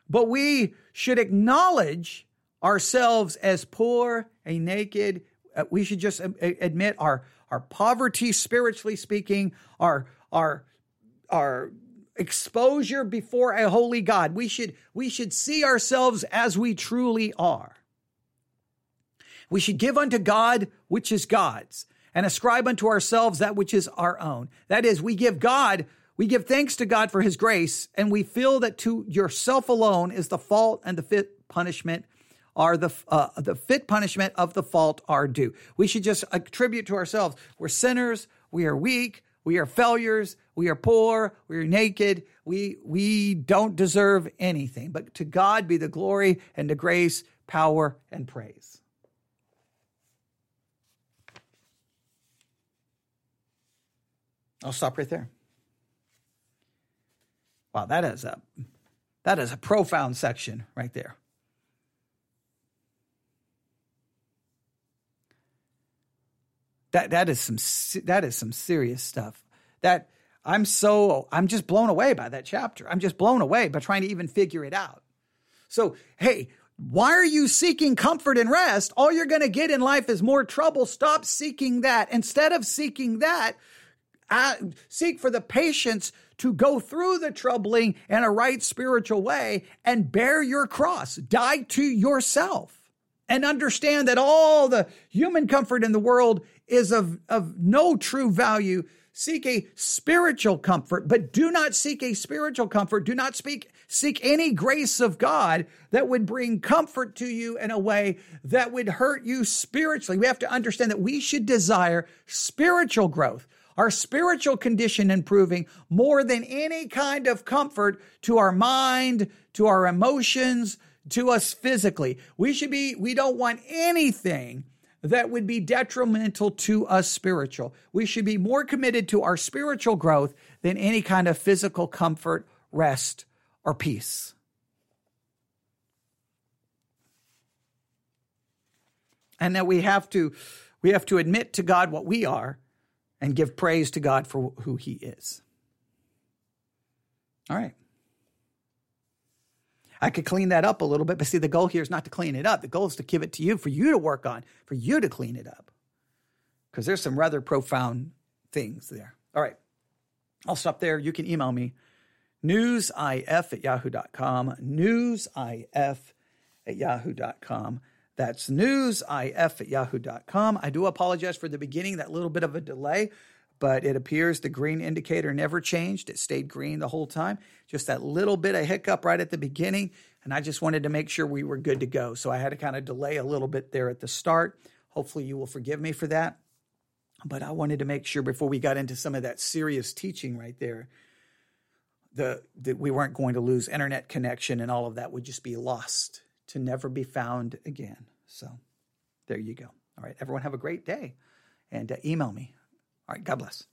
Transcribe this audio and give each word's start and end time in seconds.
But 0.09 0.29
we 0.29 0.73
should 0.93 1.19
acknowledge 1.19 2.27
ourselves 2.63 3.35
as 3.38 3.65
poor 3.65 4.29
and 4.45 4.63
naked. 4.63 5.23
Uh, 5.55 5.65
we 5.69 5.83
should 5.83 5.99
just 5.99 6.19
admit 6.19 6.95
our 6.99 7.25
our 7.51 7.59
poverty 7.59 8.31
spiritually 8.31 8.95
speaking, 8.95 9.53
our 9.79 10.07
our 10.31 10.65
our 11.29 11.71
exposure 12.15 13.03
before 13.03 13.53
a 13.53 13.69
holy 13.69 14.01
God. 14.01 14.33
We 14.35 14.47
should, 14.47 14.75
we 14.93 15.09
should 15.09 15.33
see 15.33 15.63
ourselves 15.63 16.23
as 16.25 16.57
we 16.57 16.73
truly 16.73 17.33
are. 17.38 17.75
We 19.49 19.59
should 19.59 19.77
give 19.77 19.97
unto 19.97 20.17
God 20.17 20.69
which 20.88 21.11
is 21.11 21.25
God's 21.25 21.85
and 22.15 22.25
ascribe 22.25 22.67
unto 22.67 22.88
ourselves 22.88 23.38
that 23.39 23.56
which 23.56 23.73
is 23.73 23.88
our 23.89 24.19
own. 24.19 24.49
That 24.69 24.86
is, 24.86 25.01
we 25.01 25.13
give 25.13 25.38
God, 25.39 25.86
we 26.17 26.25
give 26.25 26.45
thanks 26.45 26.78
to 26.78 26.88
God 26.88 27.12
for 27.12 27.21
his 27.21 27.38
grace, 27.38 27.89
and 27.93 28.12
we 28.12 28.23
feel 28.23 28.60
that 28.62 28.80
to 28.80 29.06
yourself 29.08 29.69
alone 29.69 30.12
is 30.12 30.30
the 30.30 30.39
fault 30.39 30.82
and 30.84 30.97
the 30.97 31.04
fit 31.04 31.47
punishment 31.47 32.06
are 32.56 32.78
the 32.78 32.89
uh, 33.10 33.28
the 33.38 33.56
fit 33.56 33.86
punishment 33.86 34.34
of 34.38 34.54
the 34.54 34.63
fault 34.63 35.01
are 35.08 35.28
due. 35.28 35.54
We 35.78 35.86
should 35.86 36.04
just 36.04 36.23
attribute 36.32 36.88
to 36.88 36.95
ourselves 36.95 37.36
we're 37.60 37.67
sinners, 37.67 38.28
we 38.49 38.65
are 38.65 38.75
weak, 38.75 39.25
we 39.45 39.60
are 39.60 39.67
failures. 39.67 40.36
We 40.56 40.69
are 40.69 40.75
poor. 40.75 41.38
We 41.47 41.58
are 41.58 41.65
naked. 41.65 42.23
We, 42.43 42.78
we 42.84 43.36
don't 43.36 43.75
deserve 43.75 44.28
anything. 44.39 44.91
But 44.91 45.13
to 45.15 45.23
God 45.23 45.67
be 45.67 45.78
the 45.78 45.88
glory 45.88 46.41
and 46.56 46.69
the 46.69 46.75
grace, 46.75 47.23
power, 47.45 47.97
and 48.12 48.28
praise. 48.28 48.82
I'll 54.65 54.71
stop 54.71 54.97
right 54.97 55.08
there. 55.08 55.30
Wow, 57.71 57.86
that 57.86 58.04
is 58.04 58.25
a 58.25 58.41
that 59.23 59.38
is 59.38 59.51
a 59.51 59.58
profound 59.58 60.17
section 60.17 60.65
right 60.75 60.91
there. 60.91 61.15
That 66.91 67.12
that 67.12 67.30
is 67.30 67.39
some 67.39 67.58
that 68.06 68.23
is 68.23 68.36
some 68.36 68.51
serious 68.51 69.04
stuff. 69.04 69.43
That 69.82 70.10
I'm 70.43 70.65
so 70.65 71.28
I'm 71.32 71.47
just 71.47 71.67
blown 71.67 71.89
away 71.89 72.13
by 72.13 72.30
that 72.30 72.45
chapter. 72.45 72.89
I'm 72.89 72.99
just 72.99 73.17
blown 73.17 73.41
away 73.41 73.67
by 73.67 73.80
trying 73.80 74.01
to 74.01 74.10
even 74.10 74.28
figure 74.28 74.65
it 74.65 74.73
out. 74.73 75.04
So, 75.67 75.95
hey, 76.17 76.49
why 76.78 77.12
are 77.12 77.25
you 77.25 77.47
seeking 77.47 77.95
comfort 77.95 78.38
and 78.38 78.49
rest? 78.49 78.93
All 78.97 79.12
you're 79.12 79.25
going 79.25 79.41
to 79.41 79.49
get 79.49 79.69
in 79.69 79.82
life 79.82 80.10
is 80.10 80.23
more 80.23 80.43
trouble. 80.43 80.86
Stop 80.86 81.25
seeking 81.25 81.82
that. 81.82 82.12
Instead 82.12 82.51
of 82.51 82.65
seeking 82.65 83.19
that, 83.19 83.58
seek 84.89 85.19
for 85.19 85.29
the 85.29 85.41
patience 85.41 86.11
to 86.38 86.53
go 86.53 86.79
through 86.79 87.19
the 87.19 87.31
troubling 87.31 87.95
in 88.09 88.23
a 88.23 88.31
right 88.31 88.61
spiritual 88.61 89.21
way 89.21 89.63
and 89.83 90.11
bear 90.11 90.41
your 90.41 90.67
cross. 90.67 91.15
Die 91.15 91.59
to 91.59 91.83
yourself 91.83 92.81
and 93.27 93.45
understand 93.45 94.07
that 94.07 94.17
all 94.17 94.67
the 94.67 94.88
human 95.09 95.47
comfort 95.47 95.83
in 95.83 95.91
the 95.91 95.99
world 95.99 96.45
is 96.67 96.91
of, 96.91 97.19
of 97.29 97.57
no 97.57 97.95
true 97.95 98.31
value. 98.31 98.83
Seek 99.11 99.45
a 99.45 99.65
spiritual 99.75 100.57
comfort, 100.57 101.07
but 101.07 101.31
do 101.31 101.49
not 101.49 101.73
seek 101.73 102.03
a 102.03 102.13
spiritual 102.13 102.67
comfort. 102.67 103.05
Do 103.05 103.15
not 103.15 103.35
speak, 103.35 103.71
seek 103.88 104.19
any 104.23 104.51
grace 104.51 104.99
of 104.99 105.17
God 105.17 105.67
that 105.91 106.09
would 106.09 106.25
bring 106.25 106.59
comfort 106.59 107.15
to 107.17 107.25
you 107.25 107.57
in 107.57 107.71
a 107.71 107.79
way 107.79 108.17
that 108.43 108.73
would 108.73 108.89
hurt 108.89 109.23
you 109.23 109.45
spiritually. 109.45 110.17
We 110.17 110.27
have 110.27 110.39
to 110.39 110.51
understand 110.51 110.91
that 110.91 110.99
we 110.99 111.21
should 111.21 111.45
desire 111.45 112.07
spiritual 112.25 113.07
growth 113.07 113.47
our 113.77 113.91
spiritual 113.91 114.57
condition 114.57 115.11
improving 115.11 115.67
more 115.89 116.23
than 116.23 116.43
any 116.43 116.88
kind 116.88 117.27
of 117.27 117.45
comfort 117.45 118.01
to 118.21 118.38
our 118.38 118.51
mind, 118.51 119.29
to 119.53 119.67
our 119.67 119.85
emotions, 119.85 120.77
to 121.09 121.29
us 121.29 121.53
physically. 121.53 122.17
We 122.38 122.53
should 122.53 122.71
be, 122.71 122.95
we 122.95 123.13
don't 123.13 123.38
want 123.38 123.61
anything 123.67 124.63
that 125.01 125.29
would 125.29 125.45
be 125.45 125.59
detrimental 125.59 126.51
to 126.51 126.88
us 126.88 127.07
spiritual. 127.07 127.75
We 127.93 128.05
should 128.05 128.25
be 128.25 128.38
more 128.38 128.63
committed 128.63 129.07
to 129.09 129.21
our 129.21 129.38
spiritual 129.38 129.95
growth 129.95 130.33
than 130.61 130.77
any 130.77 131.01
kind 131.01 131.27
of 131.27 131.38
physical 131.38 131.88
comfort, 131.88 132.47
rest, 132.71 133.25
or 133.63 133.75
peace. 133.75 134.33
And 139.39 139.55
that 139.55 139.67
we 139.67 139.81
have 139.81 140.09
to 140.11 140.33
we 140.81 140.91
have 140.91 141.05
to 141.07 141.17
admit 141.17 141.53
to 141.53 141.63
God 141.63 141.91
what 141.91 142.05
we 142.05 142.25
are 142.25 142.57
and 143.21 143.36
give 143.36 143.56
praise 143.56 143.91
to 143.91 143.99
God 143.99 144.28
for 144.28 144.54
who 144.62 144.75
he 144.75 144.93
is. 144.93 145.41
All 147.49 147.58
right. 147.58 147.73
I 150.01 150.10
could 150.10 150.25
clean 150.25 150.49
that 150.49 150.65
up 150.65 150.82
a 150.82 150.86
little 150.86 151.06
bit, 151.06 151.17
but 151.17 151.28
see, 151.28 151.38
the 151.38 151.47
goal 151.47 151.67
here 151.67 151.82
is 151.82 151.89
not 151.89 152.04
to 152.04 152.12
clean 152.12 152.36
it 152.36 152.45
up. 152.45 152.62
The 152.62 152.67
goal 152.67 152.88
is 152.88 152.97
to 152.97 153.04
give 153.04 153.23
it 153.23 153.34
to 153.34 153.43
you 153.43 153.58
for 153.58 153.69
you 153.69 153.91
to 153.91 153.97
work 153.97 154.25
on, 154.25 154.43
for 154.65 154.75
you 154.75 154.99
to 154.99 155.10
clean 155.10 155.36
it 155.36 155.47
up. 155.47 155.71
Because 156.69 156.86
there's 156.86 157.01
some 157.01 157.17
rather 157.17 157.41
profound 157.41 158.12
things 158.51 158.89
there. 158.89 159.15
All 159.34 159.41
right. 159.41 159.56
I'll 160.47 160.56
stop 160.56 160.80
there. 160.80 160.99
You 160.99 161.13
can 161.13 161.25
email 161.25 161.51
me 161.51 161.73
newsif 162.43 163.54
at 163.54 163.63
yahoo.com. 163.63 164.56
Newsif 164.62 165.99
at 166.67 166.78
yahoo.com. 166.78 167.82
That's 168.17 168.49
newsif 168.49 169.62
at 169.62 169.67
yahoo.com. 169.67 170.60
I 170.62 170.69
do 170.69 170.86
apologize 170.86 171.38
for 171.38 171.49
the 171.49 171.58
beginning, 171.58 171.97
that 171.97 172.12
little 172.12 172.30
bit 172.30 172.43
of 172.43 172.56
a 172.56 172.62
delay 172.62 173.12
but 173.60 173.86
it 173.86 173.95
appears 173.95 174.39
the 174.39 174.49
green 174.49 174.82
indicator 174.82 175.34
never 175.34 175.62
changed. 175.62 176.10
It 176.10 176.19
stayed 176.19 176.47
green 176.47 176.80
the 176.80 176.88
whole 176.88 177.08
time. 177.08 177.38
Just 177.67 177.88
that 177.88 178.04
little 178.04 178.38
bit 178.38 178.56
of 178.56 178.65
hiccup 178.65 179.06
right 179.06 179.19
at 179.19 179.30
the 179.30 179.38
beginning. 179.38 179.91
And 180.23 180.34
I 180.34 180.41
just 180.41 180.62
wanted 180.62 180.84
to 180.84 180.89
make 180.89 181.10
sure 181.10 181.25
we 181.25 181.43
were 181.43 181.58
good 181.58 181.80
to 181.80 181.86
go. 181.86 182.15
So 182.15 182.32
I 182.32 182.38
had 182.38 182.49
to 182.49 182.58
kind 182.58 182.75
of 182.75 182.86
delay 182.86 183.17
a 183.17 183.23
little 183.23 183.47
bit 183.47 183.71
there 183.71 183.89
at 183.89 183.99
the 183.99 184.08
start. 184.08 184.60
Hopefully, 184.89 185.23
you 185.23 185.38
will 185.38 185.47
forgive 185.47 185.80
me 185.80 185.91
for 185.91 186.08
that. 186.08 186.39
But 187.23 187.43
I 187.43 187.51
wanted 187.51 187.80
to 187.80 187.86
make 187.86 188.06
sure 188.06 188.21
before 188.21 188.49
we 188.49 188.60
got 188.60 188.78
into 188.78 188.95
some 188.95 189.15
of 189.15 189.23
that 189.23 189.39
serious 189.39 189.93
teaching 189.93 190.38
right 190.38 190.58
there, 190.60 190.89
the, 192.13 192.43
that 192.62 192.78
we 192.78 192.91
weren't 192.91 193.13
going 193.13 193.34
to 193.36 193.41
lose 193.41 193.67
internet 193.67 194.10
connection 194.10 194.62
and 194.62 194.72
all 194.72 194.86
of 194.86 194.95
that 194.95 195.11
would 195.11 195.24
just 195.24 195.43
be 195.43 195.55
lost 195.55 196.22
to 196.48 196.60
never 196.60 196.89
be 196.89 197.04
found 197.04 197.58
again. 197.66 198.06
So 198.26 198.48
there 199.28 199.39
you 199.39 199.54
go. 199.54 199.66
All 199.98 200.04
right, 200.04 200.16
everyone 200.20 200.41
have 200.41 200.54
a 200.54 200.58
great 200.58 200.86
day 200.86 201.16
and 201.72 201.91
uh, 201.91 201.96
email 202.04 202.32
me 202.32 202.56
all 203.08 203.14
right. 203.14 203.24
God 203.24 203.39
bless. 203.39 203.64